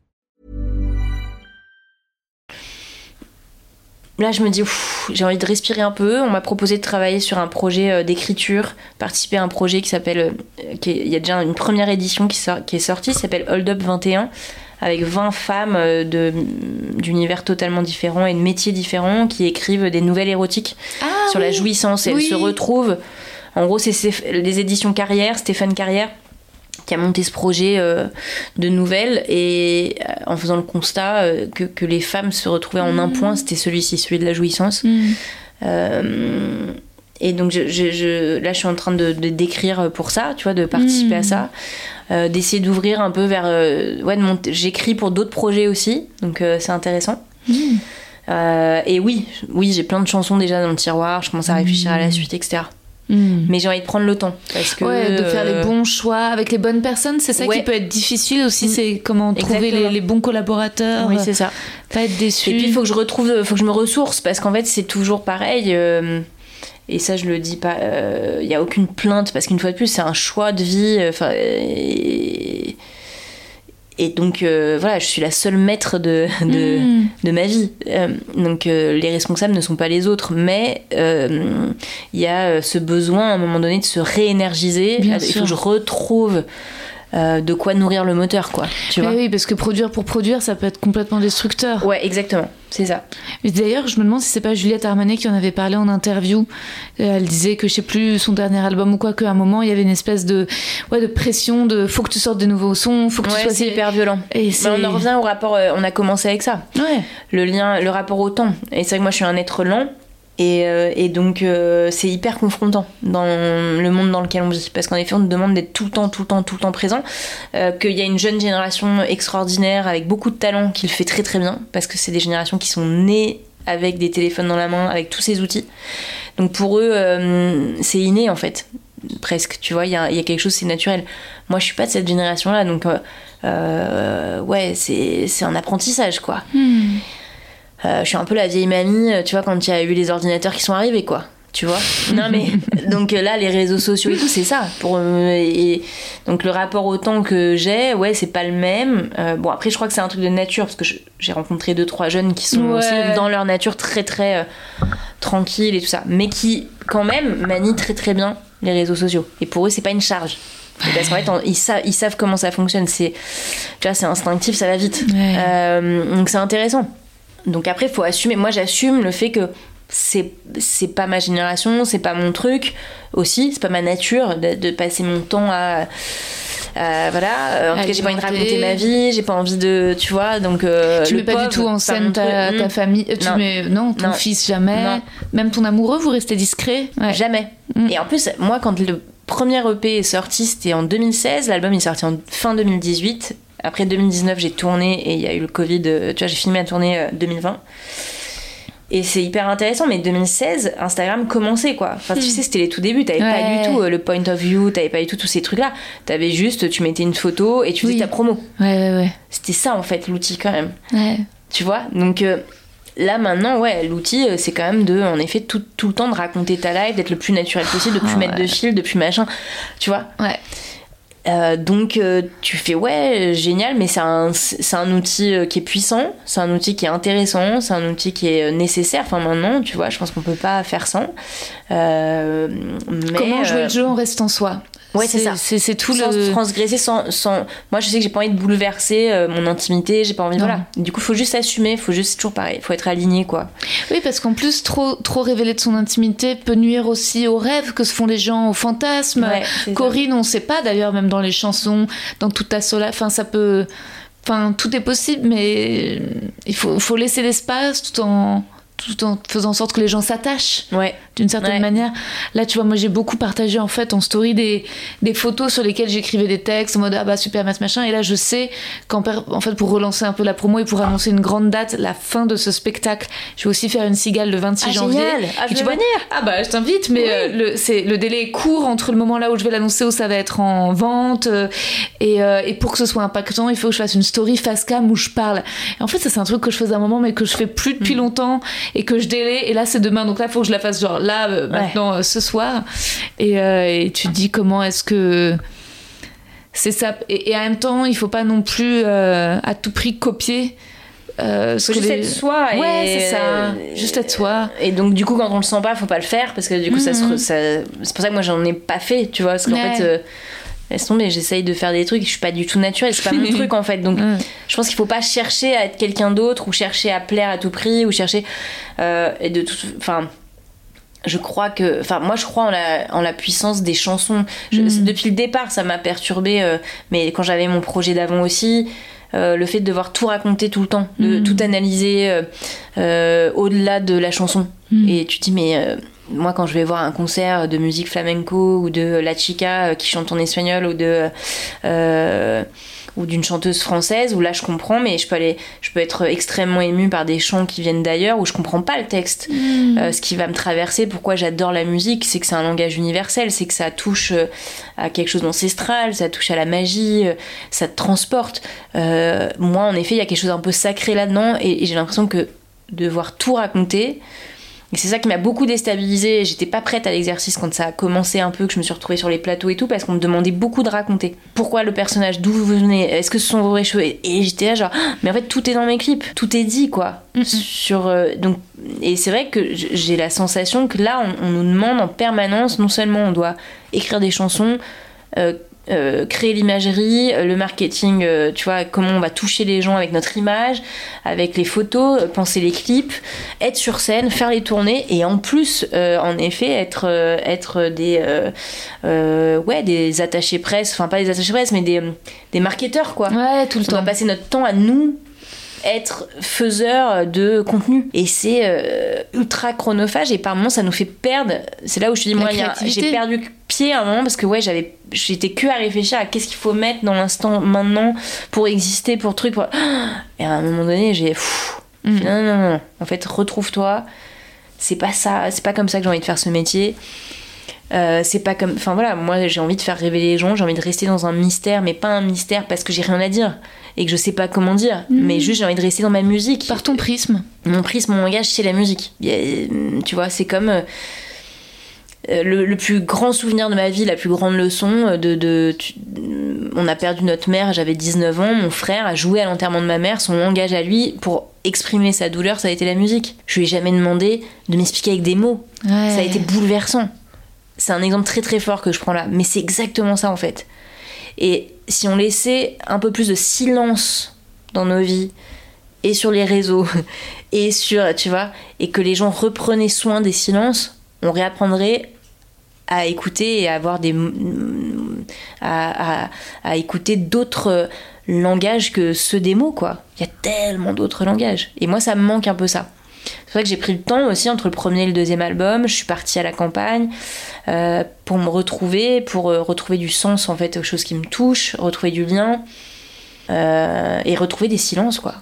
[4.21, 4.61] Là, je me dis,
[5.11, 6.21] j'ai envie de respirer un peu.
[6.21, 9.89] On m'a proposé de travailler sur un projet euh, d'écriture, participer à un projet qui
[9.89, 10.33] s'appelle.
[10.63, 13.45] euh, Il y a déjà une première édition qui, sort- qui est sortie, qui s'appelle
[13.49, 14.29] Hold Up 21,
[14.79, 16.31] avec 20 femmes euh,
[16.95, 21.47] d'univers totalement différents et de métiers différents qui écrivent des nouvelles érotiques Ah, sur la
[21.47, 21.53] oui.
[21.53, 22.05] jouissance.
[22.05, 22.13] Oui.
[22.15, 22.97] elles se retrouvent.
[23.55, 23.91] En gros, c'est
[24.31, 26.09] les éditions Carrière, Stéphane Carrière,
[26.85, 28.05] qui a monté ce projet euh,
[28.57, 32.81] de nouvelles et euh, en faisant le constat euh, que, que les femmes se retrouvaient
[32.83, 34.83] en un point, c'était celui-ci, celui de la jouissance.
[34.83, 35.01] Mm.
[35.63, 36.71] Euh,
[37.19, 40.33] et donc je, je- je- là, je suis en train de, de d'écrire pour ça,
[40.35, 41.49] tu vois, de participer à ça,
[42.09, 43.43] euh, d'essayer d'ouvrir un peu vers.
[44.03, 44.17] ouais,
[44.49, 47.21] j'écris pour d'autres projets aussi, donc c'est intéressant.
[48.87, 51.21] Et oui, oui, j'ai plein de chansons déjà dans le tiroir.
[51.21, 52.63] Je commence à réfléchir à la suite, etc.
[53.11, 53.45] Mm.
[53.49, 55.83] Mais j'ai envie de prendre le temps parce que ouais, de faire les euh, bons
[55.83, 57.57] choix avec les bonnes personnes, c'est ça ouais.
[57.57, 61.51] qui peut être difficile aussi, c'est comment trouver les, bons collaborateurs, Oui, c'est ça.
[61.93, 62.49] pas être déçu.
[62.49, 64.65] Et puis il faut que je retrouve, faut que je me ressource parce qu'en fait
[64.65, 65.65] c'est toujours pareil.
[65.75, 66.21] euh,
[66.87, 67.75] et ça je le dis pas,
[68.41, 70.97] il y a aucune plainte parce qu'une fois de plus c'est un choix de vie.
[70.99, 72.77] euh, et,
[74.01, 77.07] et donc euh, voilà, je suis la seule maître de de, Mm.
[77.23, 77.69] de ma vie.
[77.87, 82.79] Euh, donc euh, les responsables ne sont pas les autres, mais il y a ce
[82.79, 84.97] besoin à un moment donné de se réénergiser.
[84.99, 85.41] Bien il faut sûr.
[85.43, 86.43] que je retrouve
[87.13, 88.65] euh, de quoi nourrir le moteur, quoi.
[88.89, 91.85] Tu vois oui, parce que produire pour produire, ça peut être complètement destructeur.
[91.85, 93.03] Ouais, exactement, c'est ça.
[93.43, 96.45] D'ailleurs, je me demande si c'est pas Juliette Armanet qui en avait parlé en interview.
[96.99, 99.61] Euh, Elle disait que je sais plus son dernier album ou quoi, qu'à un moment
[99.61, 100.47] il y avait une espèce de
[100.91, 103.51] ouais de pression de faut que tu sortes des nouveaux sons, faut que tu sois
[103.53, 104.19] c'est hyper violent.
[104.31, 106.61] Et c'est on en revient au rapport, euh, on a commencé avec ça.
[106.77, 107.01] ouais.
[107.31, 108.53] Le lien, le rapport au temps.
[108.71, 109.87] Et c'est vrai que moi je suis un être lent.
[110.41, 114.71] Et, euh, et donc euh, c'est hyper confrontant dans le monde dans lequel on vit.
[114.73, 116.61] Parce qu'en effet on nous demande d'être tout le temps, tout le temps, tout le
[116.61, 117.03] temps présent.
[117.53, 121.03] Euh, Qu'il y a une jeune génération extraordinaire avec beaucoup de talent qui le fait
[121.03, 121.59] très très bien.
[121.71, 125.11] Parce que c'est des générations qui sont nées avec des téléphones dans la main, avec
[125.11, 125.67] tous ces outils.
[126.37, 126.91] Donc pour eux
[127.81, 128.67] c'est inné en fait.
[129.21, 131.03] Presque, tu vois, il y a, quelque chose, c'est naturel.
[131.49, 132.85] Moi, je suis pas de cette génération-là, donc
[133.43, 136.43] euh, ouais, c'est c'est un apprentissage, quoi.
[136.53, 136.97] Hmm.
[137.85, 139.81] Euh, je suis un peu la vieille mamie, euh, tu vois, quand il y a
[139.81, 141.23] eu les ordinateurs qui sont arrivés, quoi.
[141.53, 141.79] Tu vois
[142.13, 142.45] Non, mais
[142.89, 144.61] donc euh, là, les réseaux sociaux et tout, c'est ça.
[144.79, 145.81] Pour, et,
[146.25, 149.09] donc le rapport au temps que j'ai, ouais, c'est pas le même.
[149.19, 150.85] Euh, bon, après, je crois que c'est un truc de nature, parce que
[151.19, 152.77] j'ai rencontré deux, trois jeunes qui sont Ouais.
[152.77, 154.85] aussi dans leur nature très, très euh,
[155.19, 159.27] tranquilles et tout ça, mais qui, quand même, manient très, très bien les réseaux sociaux.
[159.41, 160.37] Et pour eux, c'est pas une charge.
[160.95, 162.87] Parce qu'en fait, on- ils, sa- ils savent comment ça fonctionne.
[162.87, 163.13] C'est,
[163.79, 165.03] tu vois, c'est instinctif, ça va vite.
[165.13, 165.35] Ouais.
[165.37, 166.87] Euh, donc c'est intéressant.
[167.45, 168.35] Donc après, il faut assumer.
[168.35, 169.49] Moi, j'assume le fait que
[169.89, 172.73] c'est c'est pas ma génération, c'est pas mon truc
[173.13, 175.87] aussi, c'est pas ma nature de, de passer mon temps à.
[176.75, 179.57] à- voilà, en tout cas, j'ai pas envie de raconter ma vie, j'ai pas envie
[179.57, 179.93] de.
[179.99, 180.63] Tu vois, donc.
[180.63, 182.59] euh, Tu mets pas pauvre, du tout en scène ta, truc.
[182.59, 182.69] ta Mm.
[182.69, 183.05] famille.
[183.05, 183.35] Tu Non.
[183.37, 184.13] mets non ton Non.
[184.13, 184.83] fils jamais.
[184.83, 185.01] Non.
[185.33, 186.85] Même ton amoureux, vous restez discret.
[186.99, 187.13] Ouais.
[187.13, 187.47] Jamais.
[187.75, 187.87] Mm.
[187.89, 191.49] Et en plus, moi, quand le premier EP est sorti, c'était en 2016.
[191.49, 193.35] L'album est sorti en fin 2018.
[193.63, 195.81] Après 2019, j'ai tourné et il y a eu le Covid.
[195.85, 197.59] euh, Tu vois, j'ai filmé la tournée euh, 2020.
[198.93, 201.93] Et c'est hyper intéressant, mais 2016, Instagram commençait quoi.
[201.95, 203.05] Enfin, tu sais, c'était les tout débuts.
[203.05, 203.55] T'avais pas Hmm.
[203.57, 203.61] Ouais.
[203.67, 205.71] du tout euh, le point of view, t'avais pas du tout tous ces trucs-là.
[206.05, 207.99] T'avais juste, tu mettais une photo et tu faisais Oui.
[207.99, 208.33] ta promo.
[208.59, 210.71] Ouais, ouais, C'était ça en fait, l'outil quand même.
[210.91, 210.99] ouais.
[210.99, 211.17] Ouais.
[211.49, 211.83] Tu vois?
[211.93, 212.37] Donc euh,
[212.97, 216.15] là maintenant, ouais, l'outil, c'est quand même de, en effet, tout, tout le temps de
[216.15, 218.41] raconter ta life, d'être le plus naturel possible, de plus mettre ouais.
[218.41, 219.25] de fil, de plus machin.
[219.79, 220.05] Tu vois?
[220.19, 220.37] Ouais.
[221.27, 225.59] Euh, donc euh, tu fais ouais génial mais c'est un c'est un outil euh, qui
[225.59, 229.03] est puissant c'est un outil qui est intéressant c'est un outil qui est euh, nécessaire.
[229.05, 231.13] Enfin maintenant tu vois je pense qu'on peut pas faire sans.
[231.69, 232.47] Euh,
[232.89, 234.63] mais, Comment jouer le jeu en restant soi?
[234.93, 235.35] Ouais, c'est ça.
[235.35, 236.31] C'est tout sans le.
[236.31, 240.03] transgresser sans, sans moi je sais que j'ai pas envie de bouleverser euh, mon intimité
[240.03, 240.45] j'ai pas envie Non.
[240.45, 243.49] voilà du coup faut juste assumer faut juste toujours pareil faut être aligné quoi
[243.89, 247.73] Oui, parce qu'en plus, trop, trop révéler de son intimité peut nuire aussi aux rêves
[247.73, 249.23] que se font les gens, aux fantasmes.
[249.23, 249.75] Ouais, c'est ça.
[249.75, 251.87] Corinne, on sait pas d'ailleurs, même dans les chansons,
[252.19, 252.89] dans toute ta sola.
[252.89, 253.65] Enfin, ça peut.
[254.23, 256.01] Enfin, tout est possible, mais
[256.45, 258.43] il faut, faut laisser l'espace tout en,
[258.77, 261.59] tout en faisant en sorte que les gens s'attachent ouais d'une certaine Ouais.
[261.59, 261.91] manière.
[262.33, 264.63] Là, tu vois, moi j'ai beaucoup partagé en fait en story des,
[265.01, 267.83] des photos sur lesquelles j'écrivais des textes en mode ah bah super masse machin.
[267.83, 268.49] Et là, je sais
[268.87, 271.75] qu'en en fait pour relancer un peu la promo et pour annoncer une grande date,
[271.77, 274.99] la fin de ce spectacle, je vais aussi faire une cigale le 26 Ah, janvier.
[274.99, 275.21] génial.
[275.39, 275.85] Ah, je tu vais vois, venir.
[276.11, 277.09] Ah bah je t'invite, mais Oui.
[277.09, 279.83] euh, le, c'est, le délai est court entre le moment là où je vais l'annoncer
[279.83, 281.47] où ça va être en vente euh,
[281.99, 284.37] et, euh, et pour que ce soit impactant, il faut que je fasse une story
[284.37, 285.43] face cam où je parle.
[285.79, 287.25] Et en fait, ça c'est un truc que je faisais à un moment mais que
[287.25, 287.77] je fais plus Mm.
[287.79, 288.39] depuis longtemps
[288.75, 289.49] et que je délaie.
[289.49, 291.43] Et là c'est demain, donc là il faut que je la fasse genre là euh,
[291.47, 291.51] Ouais.
[291.61, 292.63] maintenant euh, ce soir.
[293.19, 295.35] Et, euh, et tu te dis comment est-ce que
[296.53, 296.95] c'est ça.
[297.09, 300.55] Et, et en même temps, il faut pas non plus euh, à tout prix copier.
[301.19, 303.17] Euh, ce faut que juste les- être soi et Ouais, c'est ça.
[303.17, 304.49] euh, Juste être soi.
[304.61, 306.55] et donc du coup quand on le sent pas faut pas le faire parce que
[306.55, 307.13] du coup ça, se Mhm.
[307.13, 307.35] re- ça-
[307.83, 309.75] c'est pour ça que moi j'en ai pas fait tu vois parce qu'en Ouais.
[309.75, 310.03] fait
[310.71, 313.11] laisse tomber, j'essaye de faire des trucs, je suis pas du tout naturelle, c'est pas
[313.15, 313.79] mon truc en fait.
[313.79, 313.99] Donc
[314.47, 317.37] je pense qu'il faut pas chercher à être quelqu'un d'autre ou chercher à plaire à
[317.37, 318.23] tout prix ou chercher
[318.79, 320.09] et de tout enfin
[321.05, 324.61] je crois que enfin moi je crois en la, en la puissance des chansons Je-
[324.61, 324.83] Mm.
[324.85, 326.57] depuis le départ ça m'a perturbé euh,
[326.91, 328.69] mais quand j'avais mon projet d'avant aussi
[329.13, 331.23] euh, le fait de devoir tout raconter tout le temps de Mm.
[331.23, 332.21] tout analyser
[332.77, 334.89] euh, au-delà de la chanson Mm.
[334.89, 335.75] et tu te dis mais
[336.09, 339.87] moi quand je vais voir un concert de musique flamenco ou de La Chica qui
[339.87, 341.09] chante en espagnol ou de
[341.65, 342.43] euh,
[342.97, 346.03] ou d'une chanteuse française où là je comprends mais je peux aller je peux être
[346.03, 349.29] extrêmement émue par des chants qui viennent d'ailleurs où je comprends pas le texte.
[349.31, 352.77] Euh, ce qui va me traverser pourquoi j'adore la musique c'est que c'est un langage
[352.77, 354.25] universel c'est que ça touche euh,
[354.77, 357.13] à quelque chose d'ancestral ça touche à la magie euh,
[357.49, 358.41] ça te transporte.
[358.75, 361.65] Euh, moi en effet il y a quelque chose d'un peu sacré là-dedans et, et
[361.65, 362.27] j'ai l'impression que
[362.71, 363.99] devoir tout raconter
[364.73, 366.25] et c'est ça qui m'a beaucoup déstabilisée.
[366.25, 368.73] J'étais pas prête à l'exercice quand ça a commencé un peu, que je me suis
[368.73, 371.15] retrouvée sur les plateaux et tout, parce qu'on me demandait beaucoup de raconter.
[371.33, 373.83] Pourquoi le personnage, d'où vous venez, est-ce que ce sont vos vrais cheveux?
[373.83, 374.71] Et j'étais là genre,
[375.03, 377.03] mais en fait tout est dans mes clips, tout est dit quoi.
[377.23, 378.37] Sur euh, donc
[378.81, 382.59] et c'est vrai que j'ai la sensation que là on, on nous demande en permanence,
[382.59, 383.35] non seulement on doit
[383.73, 384.57] écrire des chansons.
[385.17, 385.33] euh,
[385.69, 389.75] euh, créer l'imagerie, euh, le marketing, euh, tu vois, comment on va toucher les gens
[389.75, 390.61] avec notre image,
[391.05, 392.93] avec les photos, euh, penser les clips,
[393.39, 396.85] être sur scène, faire les tournées et en plus, en effet, être,
[397.23, 398.01] être des,
[398.83, 401.81] ouais, des attachés presse, enfin pas des attachés presse, mais des,
[402.31, 403.09] des marketeurs quoi.
[403.09, 403.85] Ouais, tout le On doit temps.
[403.85, 404.97] passer notre temps à nous
[405.63, 410.85] être faiseurs de contenu et c'est euh, ultra chronophage et par moments ça nous fait
[410.85, 411.33] perdre
[411.65, 412.29] c'est là où je te dis moi
[412.65, 416.05] j'ai perdu pied à un moment parce que ouais j'avais j'étais que à réfléchir à
[416.05, 417.93] qu'est-ce qu'il faut mettre dans l'instant maintenant
[418.31, 419.45] pour exister pour truc pour...
[420.19, 421.99] et à un moment donné j'ai pff, Mm.
[422.05, 423.85] non, non non en fait retrouve-toi
[424.59, 426.75] c'est pas ça c'est pas comme ça que j'ai envie de faire ce métier
[427.73, 430.43] euh, c'est pas comme enfin voilà moi j'ai envie de faire rêver les gens j'ai
[430.43, 433.09] envie de rester dans un mystère mais pas un mystère parce que j'ai rien à
[433.09, 433.35] dire
[433.77, 436.03] et que je sais pas comment dire mais juste j'ai envie de rester dans ma
[436.03, 437.23] musique Par ton prisme.
[437.45, 438.91] mon prisme, mon langage, c'est la musique.
[439.03, 439.47] A-
[439.83, 440.61] tu vois, c'est comme euh,
[442.09, 445.15] le, le plus grand souvenir de ma vie, la plus grande leçon euh, de...
[445.15, 445.75] de tu-
[446.55, 449.65] on a perdu notre mère, j'avais 19 ans, mon frère a joué à l'enterrement de
[449.67, 453.15] ma mère, son langage à lui, pour exprimer sa douleur, ça a été la musique.
[453.25, 455.45] Je lui ai jamais demandé de m'expliquer avec des mots.
[455.63, 455.89] Ouais.
[455.91, 456.89] Ça a été bouleversant.
[457.57, 460.15] C'est un exemple très très fort que je prends là, mais c'est exactement ça en
[460.17, 460.45] fait.
[461.17, 464.17] Et si on laissait un peu plus de silence
[464.53, 465.11] dans nos vies
[465.83, 466.67] et sur les réseaux
[467.31, 471.91] et sur, tu vois, et que les gens reprenaient soin des silences, on réapprendrait
[472.67, 473.93] à écouter et à avoir des
[475.41, 476.09] à,
[476.43, 477.69] à- écouter d'autres
[478.07, 479.83] langages que ceux des mots quoi.
[479.97, 482.69] Il y a tellement d'autres langages et moi ça me manque un peu ça.
[483.25, 485.67] C'est vrai que j'ai pris le temps aussi entre le premier et le deuxième album.
[485.67, 486.89] Je suis partie à la campagne
[487.47, 491.03] euh, pour me retrouver, pour euh, retrouver du sens en fait aux choses qui me
[491.05, 492.41] touchent, retrouver du lien
[493.29, 495.15] euh, et retrouver des silences quoi.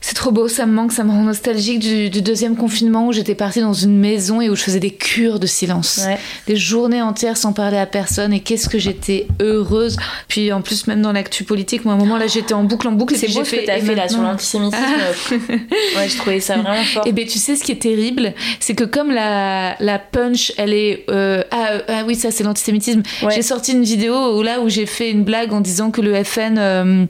[0.00, 3.12] C'est trop beau, ça me manque, ça me rend nostalgique du, du deuxième confinement où
[3.12, 6.00] j'étais partie dans une maison et où je faisais des cures de silence.
[6.06, 6.18] Ouais.
[6.46, 9.96] Des journées entières sans parler à personne et qu'est-ce que j'étais heureuse.
[10.28, 12.86] Puis en plus, même dans l'actu politique, moi à un moment là j'étais en boucle
[12.88, 13.64] en boucle C'est beau ce que fait.
[13.64, 14.84] t'as et fait là sur l'antisémitisme.
[15.30, 17.06] ouais, je trouvais ça vraiment fort.
[17.06, 20.72] Et ben tu sais ce qui est terrible, c'est que comme la, la punch, elle
[20.72, 23.02] est euh, ah, euh, ah oui ça c'est l'antisémitisme.
[23.22, 23.34] Ouais.
[23.34, 26.22] J'ai sorti une vidéo où là où j'ai fait une blague en disant que le
[26.22, 27.06] FN euh,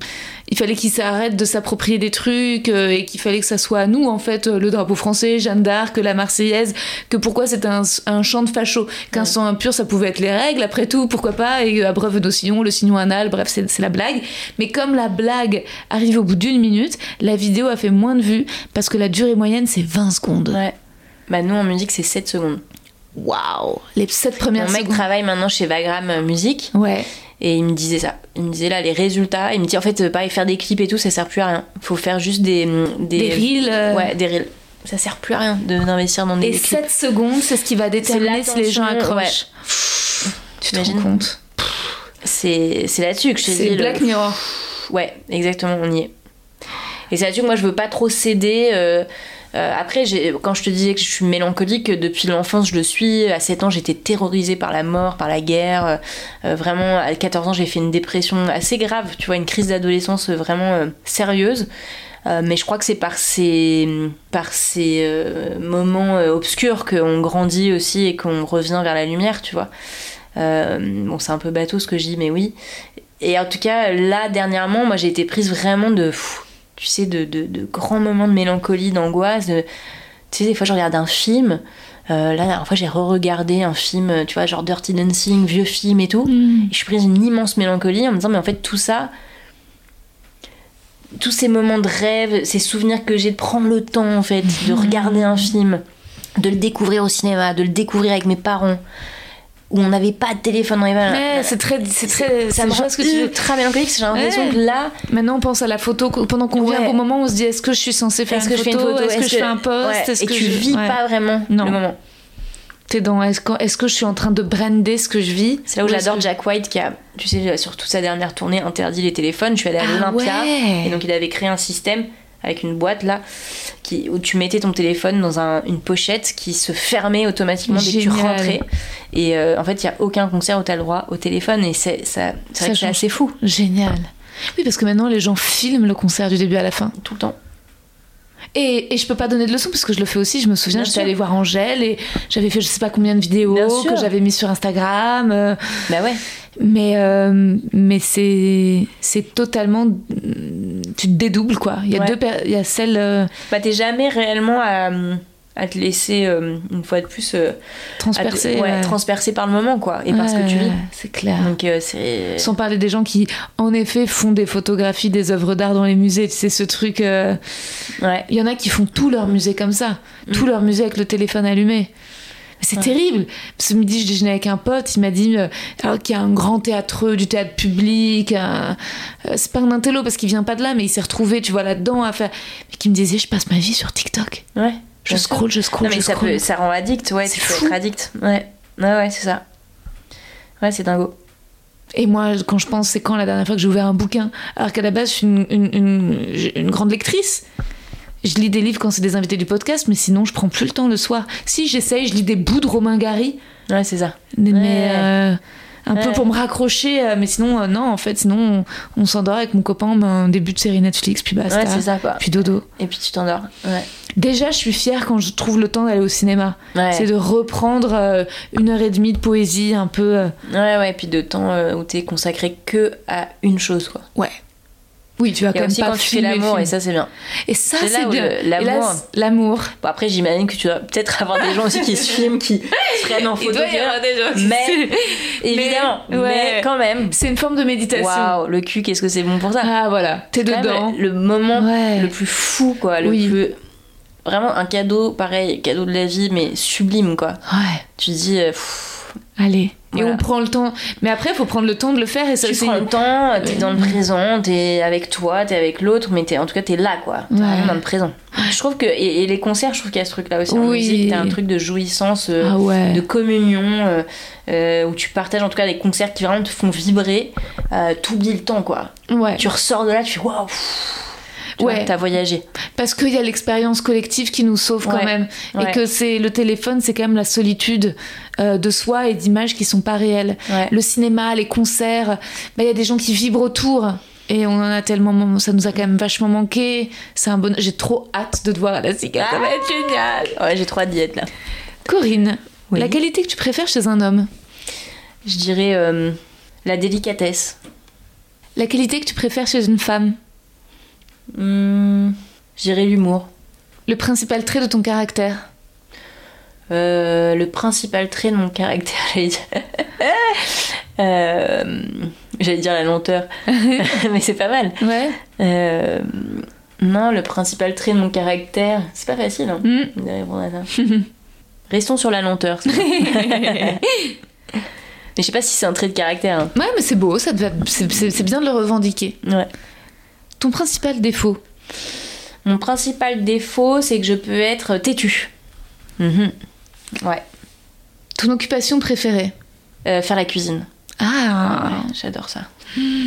[0.50, 3.80] il fallait qu'il s'arrête de s'approprier des trucs euh, et qu'il fallait que ça soit
[3.80, 6.74] à nous en fait euh, le drapeau français, Jeanne d'Arc, la Marseillaise,
[7.10, 10.30] que pourquoi c'est un, un chant de facho, qu'un sang impur ça pouvait être les
[10.30, 11.64] règles après tout, pourquoi pas?
[11.64, 14.22] Et à bref nos sillons, le signon anal, bref c'est c'est la blague.
[14.58, 18.22] Mais comme la blague arrive au bout d'une minute, la vidéo a fait moins de
[18.22, 20.48] vues parce que la durée moyenne c'est 20 secondes.
[20.48, 20.74] Ouais.
[21.28, 22.60] Bah nous en musique c'est 7 secondes.
[23.16, 24.94] Waouh Les sept premières Mon mec secondes.
[24.96, 27.04] travaille maintenant chez Vagram euh, Musique Ouais.
[27.40, 28.16] Et il me disait ça.
[28.36, 29.54] Il me disait là les résultats.
[29.54, 31.40] Il me dit en fait euh, pareil faire des clips et tout ça sert plus
[31.40, 31.64] à rien.
[31.80, 32.66] Faut faire juste des
[32.98, 33.94] des, Des reels, euh.
[33.94, 34.48] Ouais des reels.
[34.84, 36.80] Ça sert plus à rien de- d'investir dans des, Et des clips.
[36.88, 39.46] 7 secondes, c'est ce qui va déterminer si les gens accrochent.
[40.60, 41.40] Tu te rends compte
[42.24, 43.56] C'est là-dessus que je te dis.
[43.56, 44.32] C'est le- Black Mirror.
[44.90, 46.10] Ouais, exactement, on y est.
[47.10, 48.70] Et c'est là-dessus que moi je veux pas trop céder.
[48.72, 49.04] euh,
[49.58, 50.04] euh, après,
[50.40, 53.26] quand je te disais que je suis mélancolique, depuis l'enfance je le suis.
[53.26, 56.00] À 7 ans, j'étais terrorisée par la mort, par la guerre.
[56.44, 59.68] Euh, vraiment, à 14 ans, j'ai fait une dépression assez grave, tu vois, une crise
[59.68, 61.68] d'adolescence vraiment euh, sérieuse.
[62.42, 63.88] Mais je crois que c'est par ces,
[64.32, 65.30] par ces
[65.60, 69.70] moments obscurs qu'on grandit aussi et qu'on revient vers la lumière, tu vois.
[70.36, 72.52] Bon, c'est un peu bateau ce que je dis, mais oui.
[73.22, 76.12] Et en tout cas, là, dernièrement, moi, j'ai été prise vraiment de,
[76.78, 79.46] tu sais, de, de, de grands moments de mélancolie, d'angoisse.
[79.46, 79.64] de-
[80.30, 81.60] Tu sais, des fois, je regarde un film,
[82.10, 85.64] Euh, là, la dernière fois, j'ai re-regardé un film, tu vois, genre Dirty Dancing, vieux
[85.64, 86.24] film et tout.
[86.24, 86.62] Mm.
[86.64, 89.10] Et je suis prise une immense mélancolie en me disant, mais en fait, tout ça,
[91.20, 94.42] tous ces moments de rêve, ces souvenirs que j'ai de prendre le temps, en fait,
[94.66, 95.80] de regarder un film,
[96.38, 98.78] de le découvrir au cinéma, de le découvrir avec mes parents,
[99.70, 101.12] où on n'avait pas de téléphone dans les mains.
[101.12, 103.02] Ouais, c'est très, c'est très, ça me rend tu
[103.56, 104.50] mélancolique, j'ai l'impression Ouais.
[104.54, 106.08] que là, Maintenant, on pense à la photo.
[106.10, 106.88] Pendant qu'on vient Ouais.
[106.88, 108.70] au moment, on se dit est-ce que je suis censée faire une, que je fais
[108.70, 108.92] une photo?
[108.96, 109.04] photo?
[109.04, 110.08] Est-ce que je fais un post?
[110.08, 111.64] Est-ce Et que tu je- vis pas vraiment Non.
[111.66, 111.96] le moment.
[112.88, 115.32] T'es dans est-ce que, est-ce que je suis en train de brander ce que je
[115.32, 115.60] vis?
[115.66, 118.32] C'est là où j'adore que- Jack White qui a, tu sais, sur toute sa dernière
[118.34, 119.54] tournée, interdit les téléphones.
[119.54, 120.32] Je suis allée à Ah l'Olympia.
[120.86, 122.06] Et donc il avait créé un système
[122.42, 123.20] avec une boîte là
[123.82, 127.92] qui, où tu mettais ton téléphone dans un- une pochette qui se fermait automatiquement dès
[127.92, 128.60] que tu rentrais.
[129.12, 131.16] Et euh, en fait, il n'y a aucun concert où tu as le droit au
[131.16, 131.64] téléphone.
[131.64, 133.98] Et c'est ça, c'est Ça vrai que assez fou Génial.
[134.56, 136.92] Oui, parce que maintenant, les gens filment le concert du début à la fin.
[137.02, 137.34] tout le temps.
[138.54, 140.40] Et, et je peux pas donner de leçons parce que je le fais aussi.
[140.40, 141.98] Je me souviens, j'étais allée voir Angèle et
[142.30, 145.56] j'avais fait je sais pas combien de vidéos que j'avais mis sur Instagram.
[145.90, 146.14] Bah ouais.
[146.60, 149.86] mais euh, mais c'est c'est totalement.
[150.96, 151.76] Tu te dédoubles quoi.
[151.84, 152.06] Il y a Ouais.
[152.06, 152.18] deux.
[152.44, 152.96] Il y a celle.
[152.96, 154.90] euh, Bah t'es jamais réellement à,
[155.58, 158.24] à te laisser, euh, une fois de plus, euh, à
[158.56, 160.00] te- ouais, transpercer par le moment quoi.
[160.06, 160.70] Et par ce que tu vis.
[160.92, 161.38] C'est clair.
[161.42, 162.38] Donc euh, c'est.
[162.38, 163.26] Sans parler des gens qui,
[163.58, 166.28] en effet, font des photographies des œuvres d'art dans les musées.
[166.28, 167.00] Sais, ce truc.
[167.00, 167.34] euh,
[168.02, 168.24] Ouais.
[168.30, 169.98] Il y en a qui font tout leur musée comme ça.
[170.32, 171.90] Tout leur musée avec le téléphone allumé.
[172.60, 172.76] C'est.
[172.76, 172.82] Ouais.
[172.82, 173.26] terrible.
[173.58, 174.96] Ce midi, je déjeunais avec un pote.
[174.96, 175.46] Il m'a dit euh,
[175.84, 178.32] alors qu'il y a un grand théâtreux, du théâtre public.
[178.32, 178.76] un-
[179.26, 181.40] euh, c'est pas un intello parce qu'il vient pas de là, mais il s'est retrouvé,
[181.40, 182.30] tu vois, là-dedans à faire.
[182.70, 184.44] Mais qui me disait Je passe ma vie sur TikTok.
[184.56, 184.74] Ouais.
[185.08, 186.30] Je scroll, je scroll, Non, mais je ça, scroll.
[186.32, 188.12] peut, ça rend addict, ouais, C'est tu peux être addict.
[188.22, 188.46] Ouais,
[188.78, 189.44] ouais, ouais c'est ça.
[190.62, 191.14] Ouais, c'est dingo.
[191.94, 194.30] Et moi, quand je pense, c'est quand la dernière fois que j'ai ouvert un bouquin?
[194.56, 197.46] Alors qu'à la base, je suis une, une- une- j'ai une grande lectrice.
[198.24, 200.66] Je lis des livres quand c'est des invités du podcast, mais sinon, je prends plus
[200.66, 201.26] le temps le soir.
[201.46, 203.38] Si, j'essaye, je lis des bouts de Romain Gary,
[203.70, 204.14] Ouais, c'est ça.
[204.36, 204.90] mais Ouais.
[204.90, 205.34] euh,
[205.88, 207.00] un peu pour me raccrocher.
[207.02, 208.64] euh, mais sinon, euh, non, en fait, sinon,
[208.96, 211.58] on, on s'endort avec mon copain, ben, un début de série Netflix, puis basta.
[211.60, 212.12] Ouais, c'est ça, quoi.
[212.20, 212.62] Puis dodo.
[212.80, 213.42] Et puis tu t'endors.
[213.64, 213.84] Ouais.
[214.16, 216.56] Déjà, je suis fière quand je trouve le temps d'aller au cinéma.
[216.74, 216.92] Ouais.
[216.92, 220.16] C'est de reprendre euh, une heure et demie de poésie un peu.
[220.16, 224.00] euh, ouais, ouais, puis de temps euh, où t'es consacré que à une chose, quoi.
[224.16, 224.30] ouais.
[225.20, 226.92] Oui, tu vas quand même aussi pas quand tu fais le l'amour, et ça, c'est
[226.92, 227.08] bien.
[227.48, 228.28] Et ça, C'est bien.
[228.28, 229.58] le- l'amour- L'amour.
[229.82, 232.58] Bon, après, j'imagine que tu dois peut-être avoir des gens aussi qui se filment, qui
[233.02, 233.52] se prennent en photo.
[233.58, 234.88] des gens qui Mais,
[235.42, 236.60] évidemment, mais, ouais.
[236.62, 237.08] quand même.
[237.12, 238.06] C'est une forme de méditation.
[238.06, 239.62] Waouh, le cul, qu'est-ce que c'est bon pour ça?
[239.64, 240.94] Ah voilà, t'es dedans.
[240.96, 242.00] Le moment Ouais.
[242.00, 243.00] le plus fou, quoi.
[243.00, 243.28] Le Oui.
[243.28, 243.46] plus.
[244.24, 247.28] Vraiment un cadeau, pareil, cadeau de la vie, mais sublime, quoi.
[247.52, 248.38] Ouais, Tu dis.
[248.40, 249.70] euh, pff, allez.
[249.96, 250.12] Et Voilà.
[250.12, 250.74] on prend le temps.
[251.00, 252.28] Mais après, il faut prendre le temps de le faire.
[252.28, 255.80] Et ça, tu prends le temps, t'es dans le présent, t'es avec toi, t'es avec
[255.80, 257.20] l'autre, mais t'es, en tout cas t'es là quoi.
[257.28, 257.46] T'es Ouais.
[257.46, 258.10] vraiment dans le présent.
[258.50, 260.40] Je trouve que et, et les concerts, je trouve qu'il y a ce truc là
[260.42, 260.78] aussi en Oui.
[260.78, 262.92] musique, t'as un truc de jouissance, euh, Ah ouais.
[262.92, 264.02] de communion, euh,
[264.50, 267.32] euh, où tu partages en tout cas des concerts qui vraiment te font vibrer.
[268.02, 268.90] T'oublies le temps quoi.
[269.10, 269.36] Ouais.
[269.36, 270.46] Tu ressors de là, tu fais waouh.
[271.58, 271.84] Tu vois, Ouais.
[271.84, 272.42] T'as voyagé.
[272.76, 275.04] Parce qu'il y a l'expérience collective qui nous sauve quand Ouais.
[275.04, 275.28] même.
[275.60, 277.96] Et que c'est le téléphone, c'est quand même la solitude
[278.40, 280.36] euh, de soi et d'images qui sont pas réelles.
[280.70, 282.18] Le cinéma, les concerts,
[282.56, 283.92] bah, il y a des gens qui vibrent autour.
[284.30, 286.90] Et on en a tellement, ça nous a quand même vachement manqué.
[287.14, 287.54] C'est un bon.
[287.58, 289.26] J'ai trop hâte de te voir à la cigale.
[289.30, 290.26] Ça va être génial.
[290.40, 291.24] Ouais, j'ai trop hâte d'y être là.
[291.88, 292.36] Corinne,
[292.70, 292.78] Oui.
[292.78, 294.26] la qualité que tu préfères chez un homme?
[295.26, 296.10] Je dirais euh,
[296.66, 297.56] la délicatesse.
[298.56, 300.12] La qualité que tu préfères chez une femme?
[301.36, 302.10] Hmm,
[302.56, 303.28] je dirais l'humour.
[303.86, 305.48] Le principal trait de ton caractère
[306.70, 309.38] Euh, le principal trait de mon caractère, j'allais dire.
[311.00, 311.82] Euh,
[312.40, 314.72] j'allais dire la lenteur, mais c'est pas mal.
[314.82, 315.08] Ouais.
[315.40, 316.00] Euh,
[316.80, 320.02] non, le principal trait de mon caractère, c'est pas facile hein, Mm.
[320.04, 320.82] de répondre à ça.
[321.70, 322.58] Restons sur la lenteur.
[322.66, 323.78] mais
[325.18, 326.40] je sais pas si c'est un trait de caractère.
[326.40, 326.50] hein.
[326.56, 327.32] Ouais, mais c'est beau, ça
[327.66, 329.18] c'est bien de le revendiquer.
[329.26, 329.46] Ouais.
[330.40, 331.42] Ton principal défaut
[332.44, 335.30] Mon principal défaut, c'est que je peux être têtu.
[335.98, 336.30] Mhm.
[337.02, 337.22] Ouais.
[338.16, 339.32] Ton occupation préférée
[339.86, 340.66] Euh, faire la cuisine.
[340.98, 342.42] Ah, Ouais, j'adore ça.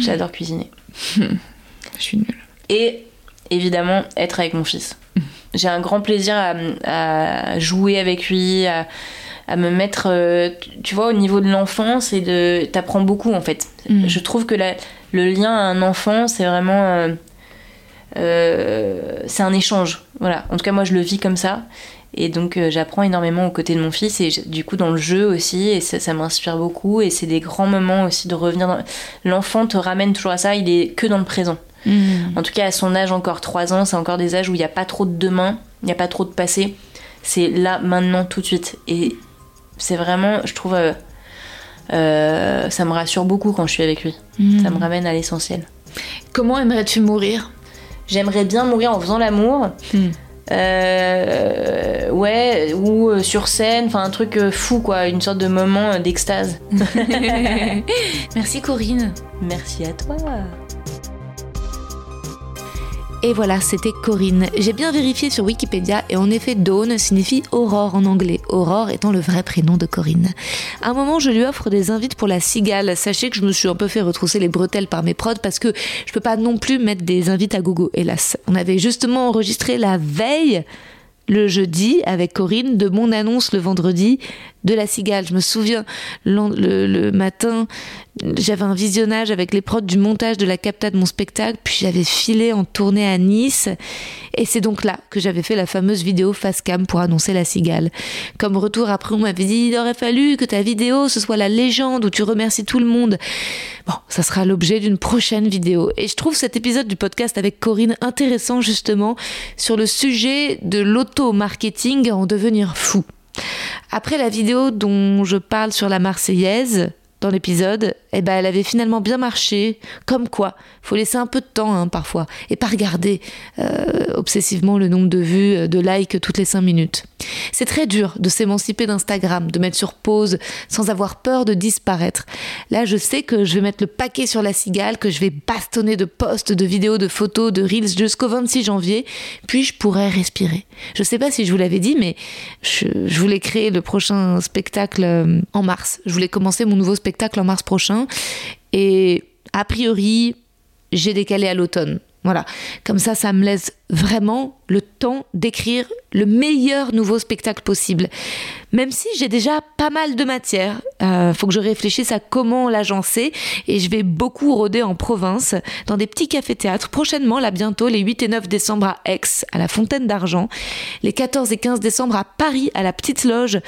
[0.02, 0.72] J'adore cuisiner.
[1.18, 2.36] je suis nulle.
[2.70, 3.06] et
[3.50, 4.98] évidemment être avec mon fils.
[5.54, 6.54] J'ai un grand plaisir à,
[6.86, 8.88] à jouer avec lui, à,
[9.48, 10.50] à me mettre, euh,
[10.84, 13.68] tu- vois, au niveau de l'enfance et de, t'apprends beaucoup en fait.
[13.90, 14.08] Mm.
[14.08, 14.76] Je trouve que la-
[15.12, 17.16] le lien à un enfant, c'est vraiment, euh,
[18.18, 20.04] euh, c'est un échange.
[20.20, 20.46] Voilà.
[20.50, 21.64] En tout cas, moi, je le vis comme ça.
[22.14, 24.98] Et donc, euh, j'apprends énormément aux côtés de mon fils et du coup, dans le
[24.98, 25.70] jeu aussi.
[25.70, 27.02] Et ça, ça m'inspire beaucoup.
[27.02, 28.80] Et c'est des grands moments aussi de revenir dans.
[29.24, 30.56] L'enfant te ramène toujours à ça.
[30.56, 31.58] Il est que dans le présent.
[31.86, 32.38] Hmm.
[32.38, 34.60] En tout cas, à son âge, encore 3 ans, c'est encore des âges où il
[34.60, 36.76] n'y a pas trop de demain, il n'y a pas trop de passé.
[37.24, 38.78] C'est là, maintenant, tout de suite.
[38.88, 39.16] Et
[39.78, 40.94] c'est vraiment, je trouve, euh,
[41.92, 44.16] euh, ça me rassure beaucoup quand je suis avec lui.
[44.64, 45.68] Ça me ramène à l'essentiel.
[46.34, 47.52] Comment aimerais-tu mourir?
[48.08, 49.70] J'aimerais bien mourir en faisant l'amour.
[49.94, 50.10] Hmm.
[50.52, 55.98] Euh, ouais, ou euh, sur scène, enfin un truc fou quoi, une sorte de moment
[56.00, 56.60] d'extase.
[58.36, 59.14] Merci Corinne.
[59.42, 60.18] Merci à toi.
[63.24, 64.48] Et voilà, c'était Corinne.
[64.58, 69.12] J'ai bien vérifié sur Wikipédia et en effet, Dawn signifie aurore en anglais, aurore étant
[69.12, 70.30] le vrai prénom de Corinne.
[70.82, 72.98] À un moment, je lui offre des invites pour la cigale.
[72.98, 75.60] Sachez que je me suis un peu fait retrousser les bretelles par mes prods parce
[75.60, 75.72] que
[76.08, 78.38] je peux pas non plus mettre des invites à gogo, hélas.
[78.48, 80.64] On avait justement enregistré la veille
[81.30, 84.20] le jeudi avec Corinne de mon annonce le vendredi
[84.64, 85.28] de la cigale.
[85.28, 85.86] Je me souviens
[86.26, 87.68] le matin,
[88.38, 91.78] j'avais un visionnage avec les prods du montage de la capta de mon spectacle, puis
[91.80, 93.70] j'avais filé en tournée à Nice,
[94.36, 97.46] et c'est donc là que j'avais fait la fameuse vidéo face cam pour annoncer la
[97.46, 97.90] cigale.
[98.38, 101.50] Comme retour après, on m'avait dit il aurait fallu que ta vidéo ce soit la
[101.50, 103.18] légende où tu remercies tout le monde.
[103.88, 105.92] Bon, ça sera l'objet d'une prochaine vidéo.
[105.98, 109.16] Et je trouve cet épisode du podcast avec Corinne intéressant justement
[109.58, 113.04] sur le sujet de l'auto-marketing en devenir fou.
[113.92, 116.92] Après la vidéo dont je parle sur la Marseillaise
[117.22, 119.80] dans l'épisode, eh ben elle avait finalement bien marché.
[120.08, 123.22] Comme quoi, faut laisser un peu de temps hein, parfois et pas regarder
[123.60, 127.04] euh, obsessivement le nombre de vues, euh, de likes toutes les 5 minutes.
[127.52, 132.26] C'est très dur de s'émanciper d'Instagram, de mettre sur pause sans avoir peur de disparaître.
[132.72, 135.30] Là, je sais que je vais mettre le paquet sur la cigale, que je vais
[135.30, 139.06] bastonner de posts, de vidéos, de photos, de reels jusqu'au 26 janvier,
[139.48, 140.66] puis je pourrai respirer.
[140.96, 142.16] Je sais pas si je vous l'avais dit, mais
[142.64, 142.88] je,
[143.20, 146.02] voulais créer le prochain spectacle euh, en mars.
[146.08, 148.08] Je voulais commencer mon nouveau spectacle en mars prochain.
[148.74, 150.36] Et a priori,
[150.92, 152.00] j'ai décalé à l'automne.
[152.24, 152.46] Voilà.
[152.84, 158.08] Comme ça, ça me laisse vraiment le temps d'écrire le meilleur nouveau spectacle possible.
[158.72, 162.70] Même si j'ai déjà pas mal de matière, euh, faut que je réfléchisse à comment
[162.70, 163.34] l'agencer
[163.68, 165.56] et je vais beaucoup rôder en province
[165.88, 169.22] dans des petits cafés-théâtres prochainement, là bientôt, les 8 et 9 décembre à Aix,
[169.52, 170.48] à la Fontaine d'Argent,
[171.04, 173.60] les 14 et 15 décembre à Paris, à la Petite Loge,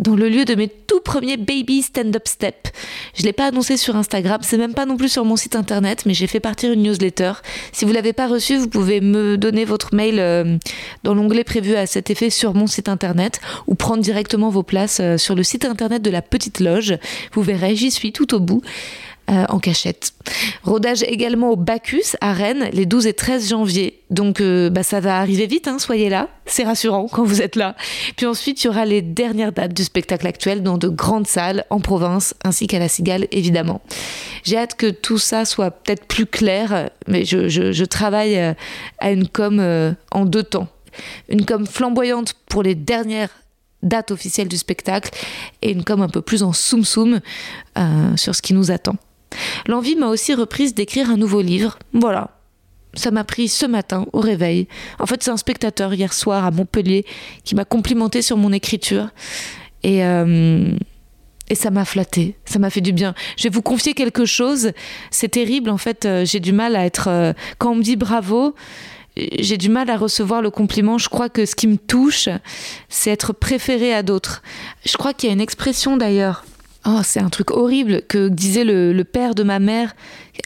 [0.00, 2.68] dans le lieu de mes tout premiers baby stand-up step.
[3.14, 6.04] Je l'ai pas annoncé sur Instagram, c'est même pas non plus sur mon site internet,
[6.04, 7.32] mais j'ai fait partir une newsletter.
[7.72, 10.56] Si vous l'avez pas reçue, vous pouvez me donner votre mail euh,
[11.04, 14.98] dans l'onglet prévu à cet effet sur mon site internet ou prendre directement vos places
[15.00, 16.98] euh, sur le site internet de la Petite Loge.
[17.32, 18.62] Vous verrez, j'y suis tout au bout.
[19.30, 20.12] Euh, en cachette.
[20.62, 24.02] Rodage également au Bacchus à Rennes les 12 et 13 janvier.
[24.10, 26.28] Donc euh, bah, ça va arriver vite, hein, soyez là.
[26.46, 27.76] C'est rassurant quand vous êtes là.
[28.16, 31.64] Puis ensuite, il y aura les dernières dates du spectacle actuel dans de grandes salles
[31.70, 33.80] en province ainsi qu'à la Cigale évidemment.
[34.44, 38.54] J'ai hâte que tout ça soit peut-être plus clair, mais je, je- je travaille euh,
[38.98, 40.68] à une com en deux temps.
[41.28, 43.30] Une com flamboyante pour les dernières
[43.82, 45.10] dates officielles du spectacle
[45.62, 47.20] et une com un peu plus en soum-soum
[47.78, 48.96] euh, sur ce qui nous attend.
[49.66, 51.78] L'envie m'a aussi reprise d'écrire un nouveau livre.
[51.92, 52.30] Voilà.
[52.94, 54.66] Ça m'a pris ce matin au réveil.
[54.98, 57.04] En fait, c'est un spectateur hier soir à Montpellier
[57.44, 59.08] qui m'a complimenté sur mon écriture.
[59.82, 60.72] Et, euh,
[61.50, 63.14] et ça m'a flatté, ça m'a fait du bien.
[63.36, 64.72] Je vais vous confier quelque chose.
[65.10, 67.08] C'est terrible, en fait, euh, j'ai du mal à être.
[67.08, 68.54] euh, quand on me dit bravo,
[69.16, 70.98] j'ai du mal à recevoir le compliment.
[70.98, 72.28] Je crois que ce qui me touche,
[72.88, 74.42] c'est être préféré à d'autres.
[74.84, 76.44] Je crois qu'il y a une expression d'ailleurs.
[76.90, 79.94] Oh, c'est un truc horrible que disait le, père de ma mère.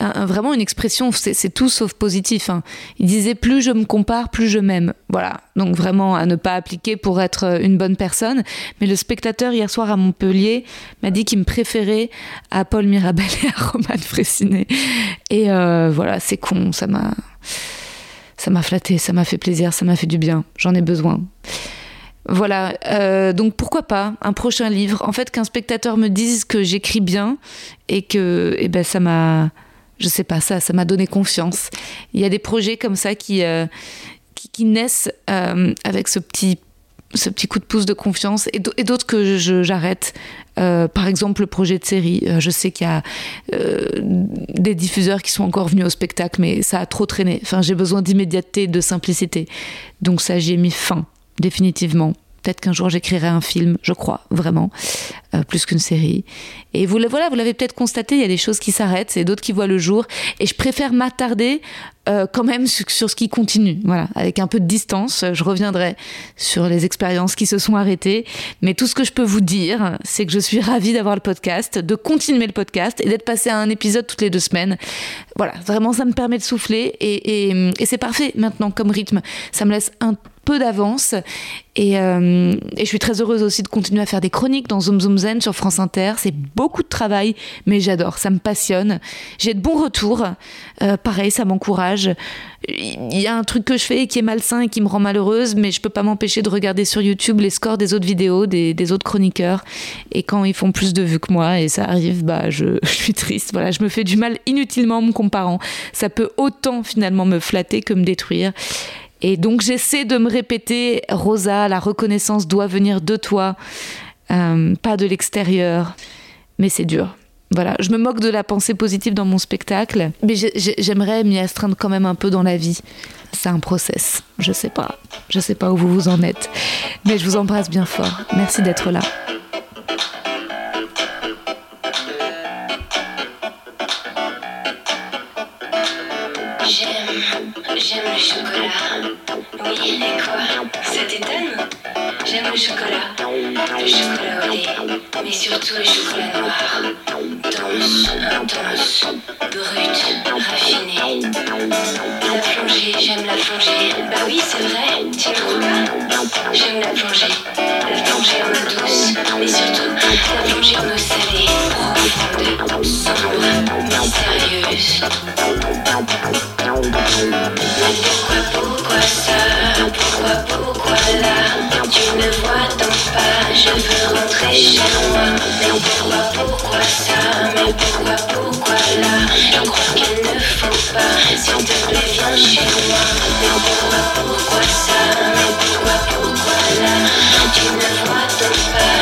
[0.01, 2.51] Vraiment une expression, c'est tout sauf positif.
[2.51, 2.65] hein.
[2.99, 4.93] Il disait plus je me compare, plus je m'aime.
[5.09, 5.41] Voilà.
[5.55, 8.43] Donc vraiment à ne pas appliquer pour être une bonne personne.
[8.81, 10.65] Mais le spectateur hier soir à Montpellier
[11.05, 12.11] m'a dit qu'il me préférait
[12.51, 14.67] à Paul Mirabel et à Roman Fressinet.
[15.31, 16.73] Et euh, voilà, c'est con.
[16.73, 17.15] Ça m'a,
[18.37, 20.45] ça m'a flatté, ça m'a fait plaisir, ça m'a fait du bien.
[20.57, 21.21] J'en ai besoin.
[22.29, 25.03] Voilà, euh, donc pourquoi pas un prochain livre.
[25.07, 27.37] En fait, qu'un spectateur me dise que j'écris bien
[27.89, 29.51] et que, eh ben, ça m'a,
[29.99, 31.69] je sais pas, ça, ça m'a donné confiance.
[32.15, 33.67] Il y a des projets comme ça qui, euh,
[34.53, 36.59] qui, naissent euh, avec ce petit,
[37.15, 40.15] ce petit coup de pouce de confiance et d'au- et d'autres que j'arrête.
[40.55, 42.23] Par exemple, le projet de série.
[42.39, 43.03] Je sais qu'il y a
[43.51, 47.41] des diffuseurs qui sont encore venus au spectacle, mais ça a trop traîné.
[47.43, 49.49] Enfin, j'ai besoin d'immédiateté, de simplicité.
[50.03, 51.07] Donc ça, j'y ai mis fin
[51.41, 52.13] définitivement.
[52.43, 54.71] Peut-être qu'un jour j'écrirai un film, je crois, vraiment,
[55.33, 56.25] euh, plus qu'une série.
[56.75, 59.25] Et vous, voilà, vous l'avez peut-être constaté, il y a des choses qui s'arrêtent et
[59.25, 60.07] d'autres qui voient le jour.
[60.41, 61.63] Et je préfère m'attarder
[62.09, 63.79] euh, quand même sur, sur ce qui continue.
[63.85, 65.95] Voilà, avec un peu de distance, je reviendrai
[66.37, 68.25] sur les expériences qui se sont arrêtées.
[68.61, 71.21] Mais tout ce que je peux vous dire, c'est que je suis ravie d'avoir le
[71.21, 74.79] podcast, de continuer le podcast et d'être passé à un épisode toutes les deux semaines.
[75.37, 79.21] Voilà, vraiment, ça me permet de souffler et, et- et c'est parfait maintenant comme rythme.
[79.53, 80.15] Ça me laisse un
[80.45, 81.15] peu d'avance.
[81.75, 84.81] Et, euh, et, je suis très heureuse aussi de continuer à faire des chroniques dans
[84.81, 86.15] Zoom Zoom Zen sur France Inter.
[86.19, 87.35] C'est beaucoup de travail,
[87.65, 89.01] mais j'adore, ça me passionne.
[89.39, 90.27] J'ai de bons retours.
[90.83, 92.11] Euh, pareil, ça m'encourage.
[92.69, 95.01] Il y a un truc que je fais qui est malsain et qui me rend
[95.01, 98.47] malheureuse, mais je peux pas m'empêcher de regarder sur YouTube les scores des autres vidéos,
[98.47, 99.65] des, des, autres chroniqueurs.
[100.13, 102.89] Et quand ils font plus de vues que moi, et ça arrive, bah je, je
[102.89, 103.51] suis triste.
[103.53, 105.59] Voilà, je me fais du mal inutilement en me comparant.
[105.93, 108.53] Ça peut autant finalement me flatter que me détruire.
[109.23, 113.57] Et donc j'essaie de me répéter, Rosa, la reconnaissance doit venir de toi,
[114.31, 115.95] euh, pas de l'extérieur.
[116.59, 117.17] Mais c'est dur.
[117.55, 120.35] Voilà, je me moque de la pensée positive dans mon spectacle, mais
[120.79, 122.81] j'aimerais m'y astreindre quand même un peu dans la vie.
[123.33, 124.23] C'est un process.
[124.39, 124.99] Je sais pas.
[125.29, 126.51] Je sais pas où vous vous en êtes.
[127.05, 128.23] Mais je vous embrasse bien fort.
[128.35, 129.01] Merci d'être là.
[137.77, 138.69] J'aime le chocolat.
[139.65, 140.35] Oui, et quoi
[140.83, 141.57] Ça t'étonne
[142.27, 143.15] J'aime le chocolat.
[143.19, 146.83] Le chocolat au lait, mais surtout le chocolat noir.
[147.45, 149.07] Dense, intense,
[149.51, 149.99] brut,
[150.51, 151.23] raffiné.
[151.23, 153.95] La plongée, j'aime la plongée.
[154.11, 157.33] Bah oui, c'est vrai, tu trouves pas J'aime la plongée.
[157.57, 160.01] La plongée en eau douce, mais surtout la
[160.45, 161.49] plongée en eau salée,
[162.59, 163.41] profonde, sombre,
[163.89, 165.05] mystérieuse.
[166.75, 166.91] Pourquoi,
[168.51, 169.41] pourquoi ça
[169.93, 171.37] Pourquoi, pourquoi là
[171.91, 174.79] Tu ne vois donc pas Je veux rentrer chez
[175.11, 175.27] moi
[175.61, 177.21] Mais pourquoi, pourquoi ça
[177.55, 179.15] Mais pourquoi, pourquoi là
[179.53, 183.03] Je crois qu'il ne faut pas S'il te plaît viens chez moi
[183.43, 185.01] Mais pourquoi, pourquoi ça
[185.35, 186.95] Mais pourquoi, pourquoi là
[187.53, 189.02] Tu ne vois donc pas